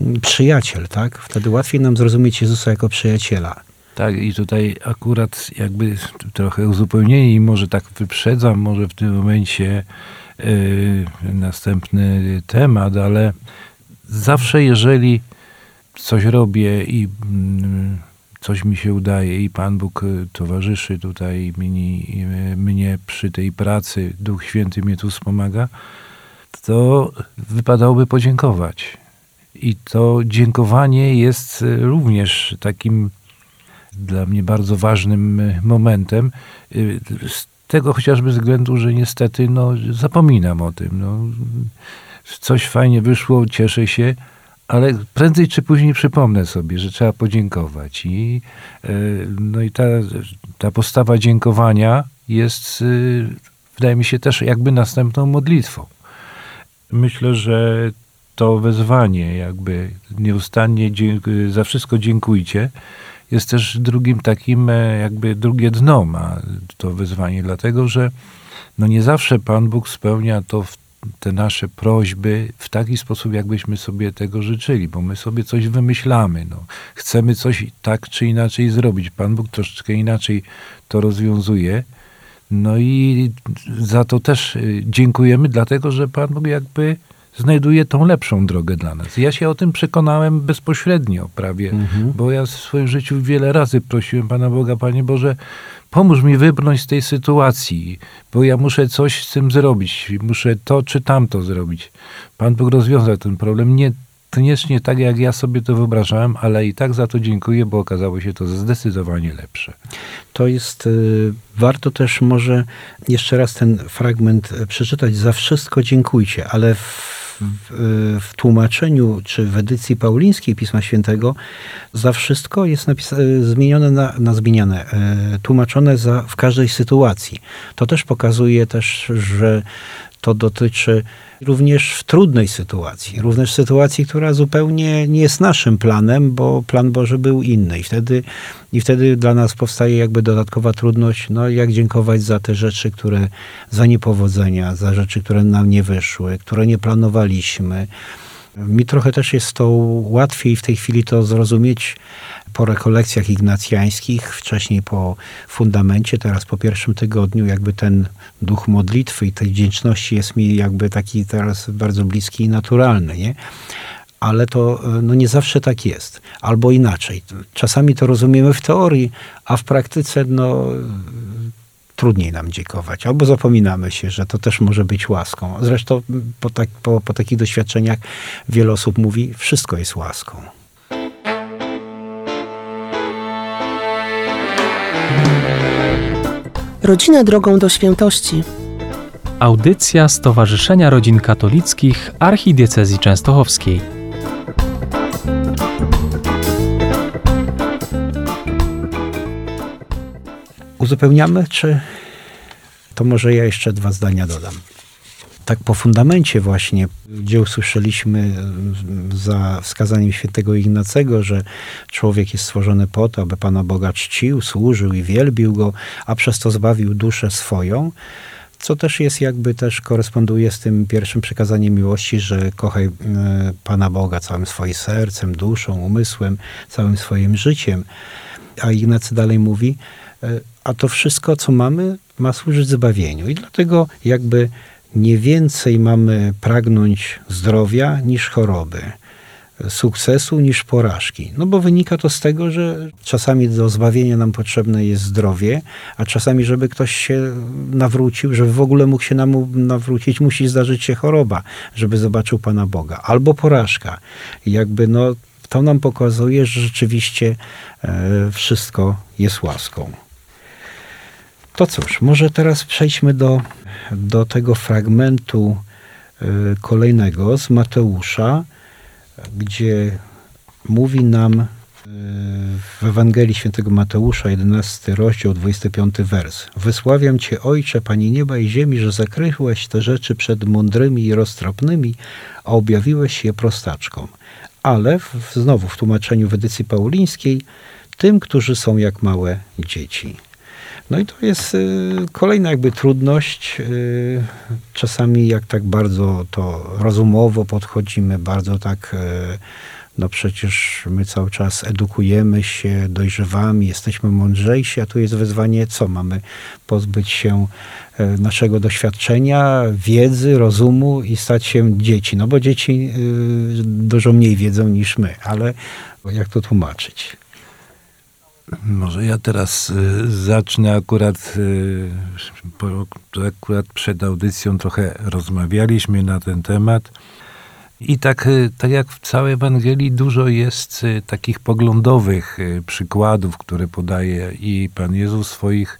mm, 0.00 0.20
przyjaciel, 0.20 0.88
tak? 0.88 1.18
Wtedy 1.18 1.50
łatwiej 1.50 1.80
nam 1.80 1.96
zrozumieć 1.96 2.42
Jezusa 2.42 2.70
jako 2.70 2.88
przyjaciela. 2.88 3.60
Tak, 3.94 4.18
i 4.18 4.34
tutaj 4.34 4.76
akurat 4.84 5.50
jakby 5.58 5.96
trochę 6.32 6.68
uzupełnienie 6.68 7.34
i 7.34 7.40
może 7.40 7.68
tak 7.68 7.84
wyprzedzam, 7.98 8.58
może 8.58 8.88
w 8.88 8.94
tym 8.94 9.16
momencie 9.16 9.84
następny 11.22 12.42
temat, 12.46 12.96
ale 12.96 13.32
zawsze 14.08 14.62
jeżeli 14.62 15.20
coś 15.94 16.24
robię 16.24 16.84
i 16.84 17.00
yy, 17.00 17.08
coś 18.40 18.64
mi 18.64 18.76
się 18.76 18.94
udaje 18.94 19.40
i 19.40 19.50
Pan 19.50 19.78
Bóg 19.78 20.02
y, 20.02 20.26
towarzyszy 20.32 20.98
tutaj 20.98 21.52
mnie, 21.56 22.00
mnie 22.56 22.98
przy 23.06 23.30
tej 23.30 23.52
pracy, 23.52 24.14
Duch 24.20 24.44
Święty 24.44 24.82
mnie 24.82 24.96
tu 24.96 25.10
wspomaga, 25.10 25.68
to 26.62 27.12
wypadałoby 27.38 28.06
podziękować. 28.06 28.98
I 29.54 29.76
to 29.76 30.20
dziękowanie 30.24 31.14
jest 31.14 31.62
y, 31.62 31.76
również 31.76 32.56
takim 32.60 33.10
dla 33.92 34.26
mnie 34.26 34.42
bardzo 34.42 34.76
ważnym 34.76 35.42
momentem. 35.62 36.30
Tego 37.66 37.92
chociażby 37.92 38.30
względu, 38.30 38.76
że 38.76 38.94
niestety 38.94 39.48
no, 39.48 39.72
zapominam 39.90 40.62
o 40.62 40.72
tym. 40.72 40.88
No, 40.92 41.18
coś 42.40 42.68
fajnie 42.68 43.02
wyszło, 43.02 43.46
cieszę 43.46 43.86
się, 43.86 44.14
ale 44.68 44.94
prędzej 45.14 45.48
czy 45.48 45.62
później 45.62 45.94
przypomnę 45.94 46.46
sobie, 46.46 46.78
że 46.78 46.90
trzeba 46.90 47.12
podziękować. 47.12 48.06
I, 48.06 48.40
e, 48.84 48.90
no 49.40 49.60
i 49.60 49.70
ta, 49.70 49.84
ta 50.58 50.70
postawa 50.70 51.18
dziękowania 51.18 52.04
jest, 52.28 52.84
wydaje 53.74 53.96
mi 53.96 54.04
się, 54.04 54.18
też 54.18 54.42
jakby 54.42 54.72
następną 54.72 55.26
modlitwą. 55.26 55.86
Myślę, 56.92 57.34
że 57.34 57.90
to 58.36 58.58
wezwanie, 58.58 59.36
jakby 59.36 59.90
nieustannie 60.18 60.90
za 61.50 61.64
wszystko 61.64 61.98
dziękujcie, 61.98 62.70
jest 63.30 63.50
też 63.50 63.78
drugim 63.78 64.20
takim, 64.20 64.70
e, 64.70 64.98
jakby 64.98 65.34
drugie 65.34 65.70
dno 65.70 66.04
ma 66.04 66.40
to 66.76 66.90
wyzwanie, 66.90 67.42
dlatego 67.42 67.88
że 67.88 68.10
no 68.78 68.86
nie 68.86 69.02
zawsze 69.02 69.38
Pan 69.38 69.68
Bóg 69.68 69.88
spełnia 69.88 70.42
to 70.42 70.64
te 71.20 71.32
nasze 71.32 71.68
prośby 71.68 72.52
w 72.58 72.68
taki 72.68 72.96
sposób, 72.96 73.32
jakbyśmy 73.32 73.76
sobie 73.76 74.12
tego 74.12 74.42
życzyli, 74.42 74.88
bo 74.88 75.02
my 75.02 75.16
sobie 75.16 75.44
coś 75.44 75.68
wymyślamy. 75.68 76.46
No. 76.50 76.64
Chcemy 76.94 77.34
coś 77.34 77.66
tak 77.82 78.08
czy 78.08 78.26
inaczej 78.26 78.70
zrobić. 78.70 79.10
Pan 79.10 79.34
Bóg 79.34 79.48
troszeczkę 79.48 79.92
inaczej 79.92 80.42
to 80.88 81.00
rozwiązuje. 81.00 81.84
No 82.50 82.78
i 82.78 83.30
za 83.78 84.04
to 84.04 84.20
też 84.20 84.56
e, 84.56 84.60
dziękujemy, 84.84 85.48
dlatego 85.48 85.92
że 85.92 86.08
Pan 86.08 86.28
Bóg 86.28 86.46
jakby 86.46 86.96
znajduje 87.38 87.84
tą 87.84 88.04
lepszą 88.04 88.46
drogę 88.46 88.76
dla 88.76 88.94
nas. 88.94 89.16
Ja 89.16 89.32
się 89.32 89.48
o 89.48 89.54
tym 89.54 89.72
przekonałem 89.72 90.40
bezpośrednio 90.40 91.28
prawie, 91.34 91.70
mhm. 91.70 92.12
bo 92.12 92.30
ja 92.30 92.46
w 92.46 92.50
swoim 92.50 92.88
życiu 92.88 93.22
wiele 93.22 93.52
razy 93.52 93.80
prosiłem 93.80 94.28
Pana 94.28 94.50
Boga, 94.50 94.76
Panie 94.76 95.04
Boże, 95.04 95.36
pomóż 95.90 96.22
mi 96.22 96.36
wybrnąć 96.36 96.80
z 96.80 96.86
tej 96.86 97.02
sytuacji, 97.02 97.98
bo 98.32 98.44
ja 98.44 98.56
muszę 98.56 98.88
coś 98.88 99.24
z 99.24 99.32
tym 99.32 99.50
zrobić, 99.50 100.12
muszę 100.22 100.56
to 100.64 100.82
czy 100.82 101.00
tamto 101.00 101.42
zrobić. 101.42 101.92
Pan 102.38 102.54
Bóg 102.54 102.70
rozwiązał 102.70 103.16
ten 103.16 103.36
problem. 103.36 103.76
Nie 103.76 103.92
koniecznie 104.30 104.80
tak, 104.80 104.98
jak 104.98 105.18
ja 105.18 105.32
sobie 105.32 105.62
to 105.62 105.74
wyobrażałem, 105.74 106.36
ale 106.40 106.66
i 106.66 106.74
tak 106.74 106.94
za 106.94 107.06
to 107.06 107.20
dziękuję, 107.20 107.66
bo 107.66 107.78
okazało 107.78 108.20
się 108.20 108.32
to 108.32 108.46
zdecydowanie 108.46 109.34
lepsze. 109.34 109.72
To 110.32 110.46
jest, 110.46 110.86
y, 110.86 111.32
warto 111.56 111.90
też 111.90 112.20
może 112.20 112.64
jeszcze 113.08 113.36
raz 113.36 113.54
ten 113.54 113.78
fragment 113.78 114.52
przeczytać. 114.68 115.16
Za 115.16 115.32
wszystko 115.32 115.82
dziękujcie, 115.82 116.48
ale 116.48 116.74
w 116.74 117.25
w, 117.40 118.18
w, 118.20 118.34
tłumaczeniu, 118.36 119.20
czy 119.24 119.46
w 119.46 119.56
edycji 119.56 119.96
paulińskiej 119.96 120.54
Pisma 120.54 120.82
Świętego 120.82 121.34
za 121.92 122.12
wszystko 122.12 122.64
jest 122.64 122.88
napisa- 122.88 123.42
zmienione 123.42 123.90
na, 123.90 124.14
na 124.18 124.34
zmieniane, 124.34 124.86
e, 124.92 125.38
tłumaczone 125.42 125.98
za, 125.98 126.22
w 126.22 126.36
każdej 126.36 126.68
sytuacji. 126.68 127.40
To 127.74 127.86
też 127.86 128.04
pokazuje 128.04 128.66
też, 128.66 129.12
że 129.14 129.62
to 130.26 130.34
dotyczy 130.34 131.02
również 131.40 131.94
w 131.94 132.04
trudnej 132.04 132.48
sytuacji, 132.48 133.20
również 133.20 133.52
w 133.52 133.54
sytuacji, 133.54 134.06
która 134.06 134.32
zupełnie 134.32 135.08
nie 135.08 135.20
jest 135.20 135.40
naszym 135.40 135.78
planem, 135.78 136.34
bo 136.34 136.62
plan 136.66 136.92
Boży 136.92 137.18
był 137.18 137.42
inny. 137.42 137.78
I 137.78 137.82
wtedy, 137.82 138.22
i 138.72 138.80
wtedy 138.80 139.16
dla 139.16 139.34
nas 139.34 139.54
powstaje 139.54 139.96
jakby 139.96 140.22
dodatkowa 140.22 140.72
trudność, 140.72 141.26
no 141.30 141.48
jak 141.48 141.72
dziękować 141.72 142.22
za 142.22 142.40
te 142.40 142.54
rzeczy, 142.54 142.90
które, 142.90 143.28
za 143.70 143.86
niepowodzenia, 143.86 144.76
za 144.76 144.94
rzeczy, 144.94 145.22
które 145.22 145.44
nam 145.44 145.70
nie 145.70 145.82
wyszły, 145.82 146.38
które 146.38 146.66
nie 146.66 146.78
planowaliśmy. 146.78 147.86
Mi 148.56 148.84
trochę 148.86 149.12
też 149.12 149.32
jest 149.32 149.52
to 149.52 149.68
łatwiej 150.02 150.56
w 150.56 150.62
tej 150.62 150.76
chwili 150.76 151.04
to 151.04 151.22
zrozumieć 151.22 151.96
po 152.56 152.64
rekolekcjach 152.64 153.30
ignacjańskich, 153.30 154.34
wcześniej 154.34 154.82
po 154.82 155.16
fundamencie, 155.48 156.18
teraz 156.18 156.44
po 156.44 156.56
pierwszym 156.56 156.94
tygodniu, 156.94 157.46
jakby 157.46 157.72
ten 157.72 158.08
duch 158.42 158.68
modlitwy 158.68 159.26
i 159.26 159.32
tej 159.32 159.48
wdzięczności 159.48 160.16
jest 160.16 160.36
mi 160.36 160.56
jakby 160.56 160.90
taki 160.90 161.26
teraz 161.26 161.70
bardzo 161.70 162.04
bliski 162.04 162.44
i 162.44 162.48
naturalny, 162.48 163.16
nie? 163.16 163.34
ale 164.20 164.46
to 164.46 164.80
no 165.02 165.14
nie 165.14 165.28
zawsze 165.28 165.60
tak 165.60 165.86
jest. 165.86 166.20
Albo 166.40 166.70
inaczej. 166.70 167.22
Czasami 167.54 167.94
to 167.94 168.06
rozumiemy 168.06 168.52
w 168.52 168.60
teorii, 168.60 169.10
a 169.44 169.56
w 169.56 169.64
praktyce 169.64 170.24
no, 170.24 170.66
trudniej 171.96 172.32
nam 172.32 172.52
dziękować. 172.52 173.06
Albo 173.06 173.26
zapominamy 173.26 173.90
się, 173.90 174.10
że 174.10 174.26
to 174.26 174.38
też 174.38 174.60
może 174.60 174.84
być 174.84 175.08
łaską. 175.08 175.54
Zresztą 175.60 176.02
po, 176.40 176.50
tak, 176.50 176.68
po, 176.68 177.00
po 177.00 177.14
takich 177.14 177.38
doświadczeniach 177.38 177.98
wiele 178.48 178.72
osób 178.72 178.98
mówi, 178.98 179.34
wszystko 179.34 179.76
jest 179.76 179.96
łaską. 179.96 180.56
Rodzina 186.86 187.24
drogą 187.24 187.58
do 187.58 187.68
świętości. 187.68 188.42
Audycja 189.38 190.08
Stowarzyszenia 190.08 190.90
Rodzin 190.90 191.20
Katolickich 191.20 192.10
Archidiecezji 192.18 192.98
Częstochowskiej. 192.98 193.80
Uzupełniamy, 200.78 201.44
czy 201.50 201.80
to 202.94 203.04
może 203.04 203.34
ja 203.34 203.44
jeszcze 203.44 203.72
dwa 203.72 203.92
zdania 203.92 204.26
dodam. 204.26 204.54
Tak 205.46 205.58
po 205.64 205.74
fundamencie 205.74 206.40
właśnie, 206.40 206.88
gdzie 207.08 207.40
usłyszeliśmy 207.40 208.34
za 209.14 209.60
wskazaniem 209.60 210.12
świętego 210.12 210.54
Ignacego, 210.54 211.22
że 211.22 211.42
człowiek 211.90 212.32
jest 212.32 212.44
stworzony 212.44 212.86
po 212.86 213.08
to, 213.08 213.22
aby 213.22 213.36
Pana 213.36 213.64
Boga 213.64 213.92
czcił, 213.92 214.40
służył 214.40 214.92
i 214.92 215.02
wielbił 215.02 215.52
Go, 215.52 215.72
a 216.06 216.14
przez 216.14 216.38
to 216.38 216.50
zbawił 216.50 216.94
duszę 216.94 217.30
swoją, 217.30 217.92
co 218.58 218.76
też 218.76 219.00
jest 219.00 219.20
jakby 219.20 219.54
też 219.54 219.80
koresponduje 219.80 220.50
z 220.50 220.60
tym 220.60 220.86
pierwszym 220.86 221.20
przekazaniem 221.20 221.74
miłości, 221.74 222.20
że 222.20 222.50
kochaj 222.56 222.84
e, 222.84 222.90
Pana 223.64 223.90
Boga 223.90 224.20
całym 224.20 224.46
swoim 224.46 224.74
sercem, 224.74 225.36
duszą, 225.36 225.72
umysłem, 225.78 226.38
całym 226.68 226.96
swoim 226.96 227.36
życiem. 227.36 227.84
A 228.62 228.72
Ignacy 228.72 229.14
dalej 229.14 229.38
mówi, 229.38 229.76
e, 230.22 230.40
a 230.64 230.74
to 230.74 230.88
wszystko, 230.88 231.36
co 231.36 231.52
mamy, 231.52 231.98
ma 232.18 232.32
służyć 232.32 232.68
zbawieniu. 232.68 233.28
I 233.28 233.34
dlatego 233.34 233.88
jakby 234.04 234.48
nie 234.94 235.18
więcej 235.18 235.78
mamy 235.78 236.34
pragnąć 236.40 237.20
zdrowia 237.28 238.00
niż 238.00 238.28
choroby, 238.28 238.82
sukcesu 239.68 240.40
niż 240.40 240.64
porażki. 240.64 241.32
No 241.38 241.46
bo 241.46 241.60
wynika 241.60 241.98
to 241.98 242.10
z 242.10 242.20
tego, 242.20 242.50
że 242.50 242.90
czasami 243.04 243.48
do 243.48 243.68
zbawienia 243.68 244.16
nam 244.16 244.32
potrzebne 244.32 244.84
jest 244.84 245.02
zdrowie, 245.02 245.62
a 245.96 246.04
czasami, 246.04 246.44
żeby 246.44 246.68
ktoś 246.68 246.96
się 246.96 247.32
nawrócił, 247.70 248.34
żeby 248.34 248.52
w 248.52 248.60
ogóle 248.60 248.86
mógł 248.86 249.02
się 249.02 249.14
nam 249.14 249.46
nawrócić, 249.54 250.20
musi 250.20 250.48
zdarzyć 250.48 250.84
się 250.84 250.94
choroba, 250.94 251.42
żeby 251.74 251.98
zobaczył 251.98 252.38
Pana 252.38 252.66
Boga. 252.66 253.00
Albo 253.02 253.34
porażka. 253.34 253.98
Jakby 254.46 254.88
no, 254.88 255.14
to 255.48 255.62
nam 255.62 255.80
pokazuje, 255.80 256.46
że 256.46 256.60
rzeczywiście 256.60 257.36
e, 257.84 258.30
wszystko 258.32 258.96
jest 259.18 259.42
łaską. 259.42 260.05
To 261.56 261.66
cóż, 261.66 262.00
może 262.00 262.30
teraz 262.30 262.64
przejdźmy 262.64 263.14
do, 263.14 263.40
do 263.92 264.26
tego 264.26 264.54
fragmentu 264.54 265.56
y, 266.22 266.26
kolejnego 266.60 267.38
z 267.38 267.50
Mateusza, 267.50 268.44
gdzie 269.36 269.98
mówi 270.68 271.04
nam 271.04 271.40
y, 271.40 271.46
w 272.80 272.84
Ewangelii 272.84 273.34
Świętego 273.34 273.70
Mateusza, 273.70 274.30
11 274.30 274.94
rozdział, 274.94 275.34
25 275.34 275.94
wers. 275.98 276.46
Wysławiam 276.56 277.18
Cię, 277.18 277.42
Ojcze, 277.42 277.80
Panie 277.80 278.10
nieba 278.10 278.38
i 278.38 278.48
ziemi, 278.48 278.78
że 278.78 278.92
zakryłeś 278.92 279.68
te 279.68 279.82
rzeczy 279.82 280.14
przed 280.14 280.44
mądrymi 280.44 281.04
i 281.04 281.14
roztropnymi, 281.14 281.94
a 282.44 282.50
objawiłeś 282.50 283.24
je 283.24 283.32
prostaczkom. 283.32 284.08
Ale 284.62 284.98
w, 284.98 285.32
znowu 285.34 285.68
w 285.68 285.76
tłumaczeniu 285.76 286.28
w 286.28 286.34
edycji 286.34 286.64
paulińskiej, 286.64 287.42
tym, 287.96 288.20
którzy 288.20 288.56
są 288.56 288.76
jak 288.76 289.02
małe 289.02 289.38
dzieci. 289.58 290.16
No 290.90 290.98
i 290.98 291.06
to 291.06 291.26
jest 291.26 291.54
y, 291.54 291.96
kolejna 292.12 292.50
jakby 292.50 292.72
trudność. 292.72 293.60
Y, 293.60 294.24
czasami 294.72 295.28
jak 295.28 295.46
tak 295.46 295.62
bardzo 295.62 296.26
to 296.30 296.74
rozumowo 296.78 297.44
podchodzimy, 297.44 298.18
bardzo 298.18 298.58
tak, 298.58 298.94
y, 299.34 299.38
no 299.98 300.08
przecież 300.08 300.82
my 300.90 301.04
cały 301.04 301.30
czas 301.30 301.64
edukujemy 301.64 302.42
się, 302.42 302.86
dojrzewamy, 302.88 303.64
jesteśmy 303.64 304.10
mądrzejsi, 304.10 304.80
a 304.80 304.86
tu 304.86 304.98
jest 304.98 305.14
wezwanie, 305.14 305.66
co 305.66 305.88
mamy 305.88 306.20
pozbyć 306.66 307.08
się 307.08 307.46
naszego 308.18 308.60
doświadczenia, 308.60 309.62
wiedzy, 309.72 310.38
rozumu 310.38 311.02
i 311.02 311.16
stać 311.16 311.46
się 311.46 311.78
dzieci. 311.78 312.16
No 312.16 312.26
bo 312.26 312.40
dzieci 312.40 312.92
dużo 313.64 314.12
mniej 314.12 314.36
wiedzą 314.36 314.68
niż 314.68 314.98
my, 314.98 315.14
ale 315.22 315.54
jak 316.12 316.28
to 316.28 316.40
tłumaczyć? 316.40 317.16
Może 318.64 319.04
ja 319.04 319.18
teraz 319.18 319.70
y, 319.70 320.10
zacznę 320.10 320.76
akurat, 320.76 321.34
y, 321.36 321.90
akurat 323.28 323.66
przed 323.74 324.02
audycją 324.02 324.58
trochę 324.58 324.94
rozmawialiśmy 325.04 326.02
na 326.02 326.20
ten 326.20 326.42
temat. 326.42 326.92
I 327.80 327.98
tak, 327.98 328.26
y, 328.26 328.50
tak 328.58 328.70
jak 328.70 328.88
w 328.88 329.00
całej 329.00 329.32
Ewangelii 329.32 329.92
dużo 329.92 330.28
jest 330.28 330.86
takich 331.06 331.40
poglądowych 331.40 332.38
przykładów, 332.66 333.38
które 333.38 333.68
podaje 333.68 334.32
i 334.40 334.70
Pan 334.74 334.94
Jezus 334.94 335.28
w 335.28 335.32
swoich 335.32 335.78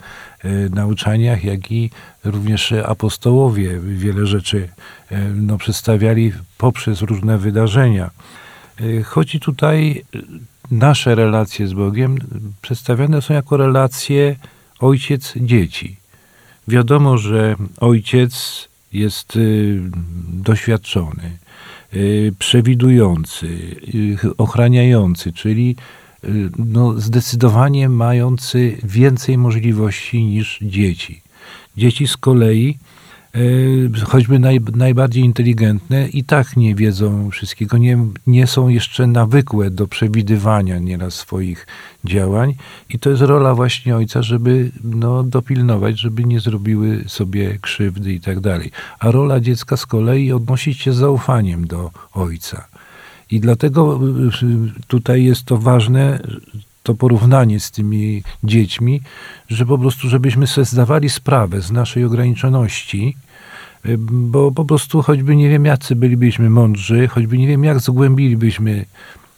nauczaniach, 0.71 1.45
jak 1.45 1.73
i 1.73 1.91
również 2.25 2.73
apostołowie 2.73 3.81
wiele 3.81 4.27
rzeczy 4.27 4.69
no, 5.35 5.59
przedstawiali 5.59 6.33
poprzez 6.59 7.03
różne 7.03 7.39
wydarzenia. 7.39 8.11
Chodzi 9.05 9.41
tutaj 9.41 10.05
nasze 10.71 11.15
relacje 11.15 11.69
z 11.69 11.73
Bogiem 11.73 12.19
przedstawiane 12.63 13.23
są 13.23 13.35
jako 13.35 13.57
relacje 13.57 14.37
ojciec-dzieci. 14.81 15.97
Wiadomo, 16.69 17.19
że 17.19 17.57
ojciec 17.81 18.69
jest 18.93 19.37
y, 19.37 19.81
doświadczony, 20.29 21.39
y, 21.95 22.33
przewidujący, 22.39 23.47
y, 24.25 24.37
ochraniający, 24.37 25.33
czyli 25.33 25.77
no, 26.59 27.01
zdecydowanie 27.01 27.89
mający 27.89 28.77
więcej 28.83 29.39
możliwości 29.39 30.25
niż 30.25 30.59
dzieci. 30.63 31.21
Dzieci 31.77 32.07
z 32.07 32.17
kolei 32.17 32.79
choćby 34.05 34.39
naj, 34.39 34.61
najbardziej 34.75 35.25
inteligentne, 35.25 36.09
i 36.09 36.25
tak 36.25 36.57
nie 36.57 36.75
wiedzą 36.75 37.31
wszystkiego, 37.31 37.79
nie, 37.79 37.99
nie 38.27 38.47
są 38.47 38.69
jeszcze 38.69 39.07
nawykłe 39.07 39.71
do 39.71 39.87
przewidywania 39.87 40.79
nieraz 40.79 41.15
swoich 41.15 41.67
działań. 42.05 42.55
I 42.91 42.99
to 42.99 43.11
jest 43.11 43.23
rola 43.23 43.55
właśnie 43.55 43.97
ojca, 43.97 44.23
żeby 44.23 44.71
no, 44.85 45.23
dopilnować, 45.23 46.01
żeby 46.01 46.25
nie 46.25 46.41
zrobiły 46.41 47.05
sobie 47.07 47.59
krzywdy 47.61 48.13
i 48.13 48.21
tak 48.21 48.41
dalej. 48.41 48.71
A 48.99 49.11
rola 49.11 49.41
dziecka 49.41 49.77
z 49.77 49.87
kolei 49.87 50.33
odnosić 50.33 50.81
się 50.81 50.93
z 50.93 50.97
zaufaniem 50.97 51.67
do 51.67 51.91
ojca. 52.13 52.67
I 53.31 53.41
dlatego 53.41 54.01
y, 54.43 54.87
tutaj 54.87 55.25
jest 55.25 55.45
to 55.45 55.59
ważne, 55.59 56.21
to 56.83 56.95
porównanie 56.95 57.61
z 57.61 57.71
tymi 57.71 58.23
dziećmi, 58.45 59.01
że 59.49 59.67
po 59.67 59.79
prostu, 59.79 60.09
żebyśmy 60.09 60.47
sobie 60.47 60.65
zdawali 60.65 61.11
sprawę 61.11 61.61
z 61.61 61.71
naszej 61.71 62.05
ograniczoności, 62.05 63.17
y, 63.23 63.26
bo 63.99 64.53
po 64.53 64.65
prostu 64.65 65.03
choćby 65.03 65.37
nie 65.37 65.49
wiem, 65.49 65.65
jacy 65.65 65.97
bylibyśmy 65.97 66.51
mądrzy, 66.51 67.09
choćby 67.09 67.39
nie 67.39 67.47
wiem, 67.47 67.65
jak 67.65 67.81
zgłębilibyśmy 67.81 68.85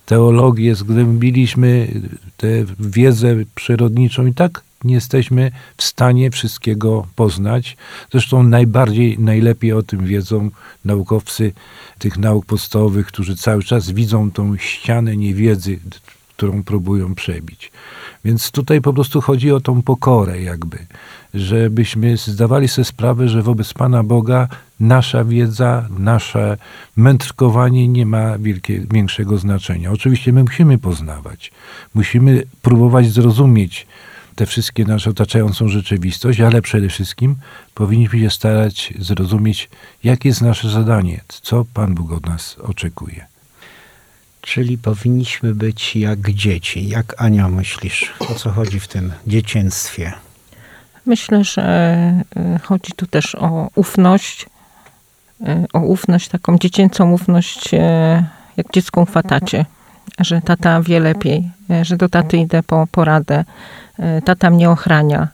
teologię, 0.06 0.74
zgłębiliśmy 0.74 1.88
tę 2.36 2.48
wiedzę 2.80 3.36
przyrodniczą 3.54 4.26
i 4.26 4.34
tak 4.34 4.62
nie 4.84 4.94
jesteśmy 4.94 5.50
w 5.76 5.82
stanie 5.82 6.30
wszystkiego 6.30 7.06
poznać. 7.16 7.76
Zresztą 8.12 8.42
najbardziej, 8.42 9.18
najlepiej 9.18 9.72
o 9.72 9.82
tym 9.82 10.06
wiedzą 10.06 10.50
naukowcy 10.84 11.52
tych 11.98 12.18
nauk 12.18 12.46
podstawowych, 12.46 13.06
którzy 13.06 13.36
cały 13.36 13.62
czas 13.62 13.90
widzą 13.90 14.30
tą 14.30 14.56
ścianę 14.56 15.16
niewiedzy, 15.16 15.78
którą 16.38 16.62
próbują 16.62 17.14
przebić. 17.14 17.72
Więc 18.24 18.50
tutaj 18.50 18.80
po 18.80 18.92
prostu 18.92 19.20
chodzi 19.20 19.52
o 19.52 19.60
tą 19.60 19.82
pokorę, 19.82 20.42
jakby, 20.42 20.78
żebyśmy 21.34 22.16
zdawali 22.16 22.68
sobie 22.68 22.84
sprawę, 22.84 23.28
że 23.28 23.42
wobec 23.42 23.74
Pana 23.74 24.02
Boga 24.02 24.48
nasza 24.80 25.24
wiedza, 25.24 25.88
nasze 25.98 26.56
mędrkowanie 26.96 27.88
nie 27.88 28.06
ma 28.06 28.38
wielkie, 28.38 28.80
większego 28.90 29.38
znaczenia. 29.38 29.92
Oczywiście 29.92 30.32
my 30.32 30.42
musimy 30.44 30.78
poznawać, 30.78 31.52
musimy 31.94 32.42
próbować 32.62 33.10
zrozumieć 33.10 33.86
tę 34.34 34.46
wszystkie 34.46 34.84
naszą 34.84 35.10
otaczającą 35.10 35.68
rzeczywistość, 35.68 36.40
ale 36.40 36.62
przede 36.62 36.88
wszystkim 36.88 37.36
powinniśmy 37.74 38.18
się 38.20 38.30
starać 38.30 38.94
zrozumieć, 38.98 39.70
jakie 40.04 40.28
jest 40.28 40.42
nasze 40.42 40.70
zadanie, 40.70 41.20
co 41.28 41.64
Pan 41.74 41.94
Bóg 41.94 42.12
od 42.12 42.26
nas 42.26 42.56
oczekuje. 42.58 43.37
Czyli 44.48 44.78
powinniśmy 44.78 45.54
być 45.54 45.96
jak 45.96 46.30
dzieci. 46.30 46.88
Jak 46.88 47.22
Ania 47.22 47.48
myślisz, 47.48 48.14
o 48.30 48.34
co 48.34 48.50
chodzi 48.50 48.80
w 48.80 48.88
tym 48.88 49.12
dzieciństwie? 49.26 50.12
Myślę, 51.06 51.44
że 51.44 51.62
e, 51.62 52.58
chodzi 52.62 52.92
tu 52.96 53.06
też 53.06 53.34
o 53.34 53.68
ufność, 53.74 54.46
e, 55.46 55.64
o 55.72 55.80
ufność, 55.80 56.28
taką 56.28 56.58
dziecięcą 56.58 57.12
ufność, 57.12 57.74
e, 57.74 58.24
jak 58.56 58.72
dziecko 58.72 59.00
ufa 59.00 59.22
tacie, 59.22 59.64
że 60.18 60.42
tata 60.42 60.82
wie 60.82 61.00
lepiej, 61.00 61.50
że 61.82 61.96
do 61.96 62.08
taty 62.08 62.36
idę 62.36 62.62
po 62.62 62.86
poradę, 62.86 63.44
tata 64.24 64.50
mnie 64.50 64.70
ochrania. 64.70 65.28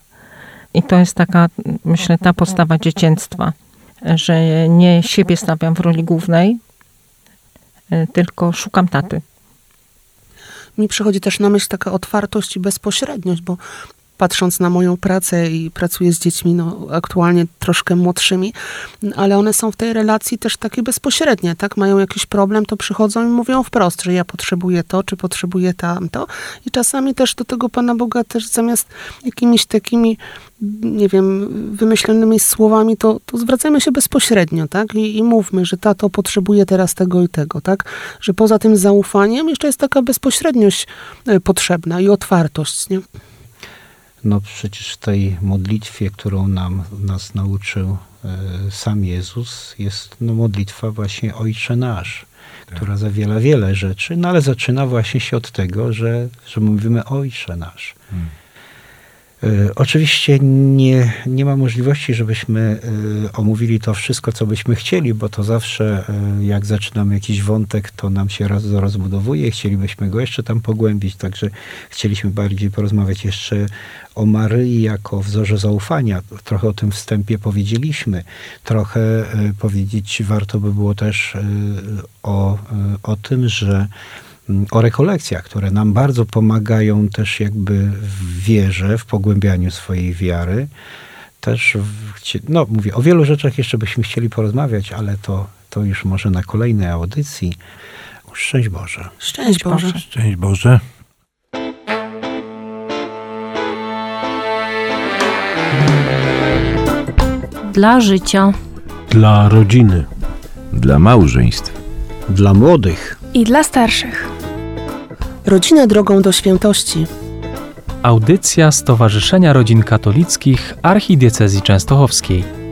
I 0.74 0.82
to 0.82 0.96
jest 0.96 1.14
taka, 1.14 1.48
myślę, 1.84 2.18
ta 2.18 2.32
postawa 2.32 2.78
dzieciństwa, 2.78 3.52
e, 4.06 4.18
że 4.18 4.68
nie 4.68 5.02
siebie 5.02 5.36
stawiam 5.36 5.74
w 5.74 5.80
roli 5.80 6.04
głównej, 6.04 6.58
tylko 8.12 8.52
szukam 8.52 8.88
taty. 8.88 9.20
Mi 10.78 10.88
przychodzi 10.88 11.20
też 11.20 11.40
na 11.40 11.50
myśl 11.50 11.68
taka 11.68 11.92
otwartość 11.92 12.56
i 12.56 12.60
bezpośredniość, 12.60 13.42
bo 13.42 13.56
patrząc 14.18 14.60
na 14.60 14.70
moją 14.70 14.96
pracę 14.96 15.50
i 15.50 15.70
pracuję 15.70 16.12
z 16.12 16.18
dziećmi, 16.18 16.54
no 16.54 16.86
aktualnie 16.90 17.46
troszkę 17.58 17.96
młodszymi, 17.96 18.52
ale 19.16 19.38
one 19.38 19.52
są 19.52 19.70
w 19.70 19.76
tej 19.76 19.92
relacji 19.92 20.38
też 20.38 20.56
takie 20.56 20.82
bezpośrednie, 20.82 21.56
tak? 21.56 21.76
Mają 21.76 21.98
jakiś 21.98 22.26
problem, 22.26 22.66
to 22.66 22.76
przychodzą 22.76 23.24
i 23.24 23.30
mówią 23.30 23.62
wprost, 23.62 24.02
że 24.02 24.12
ja 24.12 24.24
potrzebuję 24.24 24.84
to, 24.84 25.02
czy 25.02 25.16
potrzebuję 25.16 25.74
tamto. 25.74 26.26
I 26.66 26.70
czasami 26.70 27.14
też 27.14 27.34
do 27.34 27.44
tego 27.44 27.68
Pana 27.68 27.94
Boga 27.94 28.24
też 28.24 28.46
zamiast 28.46 28.88
jakimiś 29.24 29.66
takimi, 29.66 30.18
nie 30.82 31.08
wiem, 31.08 31.48
wymyślonymi 31.76 32.40
słowami, 32.40 32.96
to, 32.96 33.20
to 33.26 33.38
zwracajmy 33.38 33.80
się 33.80 33.92
bezpośrednio, 33.92 34.68
tak? 34.68 34.94
I, 34.94 35.16
I 35.16 35.22
mówmy, 35.22 35.64
że 35.64 35.76
tato 35.76 36.10
potrzebuje 36.10 36.66
teraz 36.66 36.94
tego 36.94 37.22
i 37.22 37.28
tego, 37.28 37.60
tak? 37.60 37.84
Że 38.20 38.34
poza 38.34 38.58
tym 38.58 38.76
zaufaniem 38.76 39.48
jeszcze 39.48 39.66
jest 39.66 39.78
taka 39.78 40.02
bezpośredniość 40.02 40.86
e, 41.26 41.40
potrzebna 41.40 42.00
i 42.00 42.08
otwartość, 42.08 42.88
nie? 42.88 43.00
No 44.24 44.40
przecież 44.40 44.92
w 44.92 44.96
tej 44.96 45.36
modlitwie, 45.42 46.10
którą 46.10 46.48
nam, 46.48 46.82
nas 47.00 47.34
nauczył 47.34 47.96
e, 48.24 48.38
sam 48.70 49.04
Jezus, 49.04 49.74
jest 49.78 50.16
no, 50.20 50.34
modlitwa 50.34 50.90
właśnie 50.90 51.34
Ojcze 51.34 51.76
Nasz, 51.76 52.26
która 52.66 52.96
zawiera 52.96 53.40
wiele 53.40 53.74
rzeczy, 53.74 54.16
no 54.16 54.28
ale 54.28 54.40
zaczyna 54.40 54.86
właśnie 54.86 55.20
się 55.20 55.36
od 55.36 55.50
tego, 55.50 55.92
że, 55.92 56.28
że 56.46 56.60
mówimy 56.60 57.04
Ojcze 57.04 57.56
Nasz. 57.56 57.94
E, 58.12 58.43
Oczywiście 59.76 60.38
nie, 60.38 61.12
nie 61.26 61.44
ma 61.44 61.56
możliwości, 61.56 62.14
żebyśmy 62.14 62.60
e, 62.60 63.32
omówili 63.32 63.80
to 63.80 63.94
wszystko, 63.94 64.32
co 64.32 64.46
byśmy 64.46 64.74
chcieli, 64.74 65.14
bo 65.14 65.28
to 65.28 65.44
zawsze, 65.44 66.04
e, 66.40 66.44
jak 66.44 66.66
zaczynamy 66.66 67.14
jakiś 67.14 67.42
wątek, 67.42 67.90
to 67.90 68.10
nam 68.10 68.28
się 68.28 68.48
roz, 68.48 68.64
rozbudowuje. 68.72 69.50
Chcielibyśmy 69.50 70.10
go 70.10 70.20
jeszcze 70.20 70.42
tam 70.42 70.60
pogłębić, 70.60 71.16
także 71.16 71.50
chcieliśmy 71.90 72.30
bardziej 72.30 72.70
porozmawiać 72.70 73.24
jeszcze 73.24 73.66
o 74.14 74.26
Maryi 74.26 74.82
jako 74.82 75.20
wzorze 75.20 75.58
zaufania. 75.58 76.22
Trochę 76.44 76.68
o 76.68 76.72
tym 76.72 76.90
wstępie 76.90 77.38
powiedzieliśmy. 77.38 78.24
Trochę 78.64 79.00
e, 79.00 79.52
powiedzieć 79.58 80.22
warto 80.24 80.60
by 80.60 80.74
było 80.74 80.94
też 80.94 81.36
e, 81.36 81.42
o, 82.22 82.54
e, 82.54 82.58
o 83.02 83.16
tym, 83.16 83.48
że 83.48 83.88
o 84.70 84.80
rekolekcjach, 84.80 85.44
które 85.44 85.70
nam 85.70 85.92
bardzo 85.92 86.24
pomagają 86.24 87.08
też 87.08 87.40
jakby 87.40 87.86
w 87.86 88.42
wierze, 88.42 88.98
w 88.98 89.04
pogłębianiu 89.04 89.70
swojej 89.70 90.14
wiary. 90.14 90.66
Też, 91.40 91.76
w, 91.80 92.48
no 92.48 92.66
mówię, 92.68 92.94
o 92.94 93.02
wielu 93.02 93.24
rzeczach 93.24 93.58
jeszcze 93.58 93.78
byśmy 93.78 94.02
chcieli 94.02 94.30
porozmawiać, 94.30 94.92
ale 94.92 95.16
to, 95.22 95.46
to 95.70 95.84
już 95.84 96.04
może 96.04 96.30
na 96.30 96.42
kolejnej 96.42 96.88
audycji. 96.88 97.52
Szczęść 98.32 98.68
Boże. 98.68 99.08
Szczęść 99.18 99.64
Boże. 99.64 99.92
Szczęść 99.98 100.36
Boże. 100.36 100.80
dla 107.74 108.00
życia 108.00 108.52
Dla 109.10 109.48
rodziny. 109.48 110.04
Dla 110.72 110.98
małżeństw. 110.98 111.72
Dla 112.28 112.54
młodych. 112.54 113.18
i 113.34 113.44
dla 113.44 113.62
starszych. 113.62 114.33
Rodzinę 115.46 115.86
drogą 115.86 116.22
do 116.22 116.32
świętości. 116.32 117.06
Audycja 118.02 118.72
Stowarzyszenia 118.72 119.52
Rodzin 119.52 119.82
Katolickich 119.82 120.74
Archidiecezji 120.82 121.62
Częstochowskiej. 121.62 122.63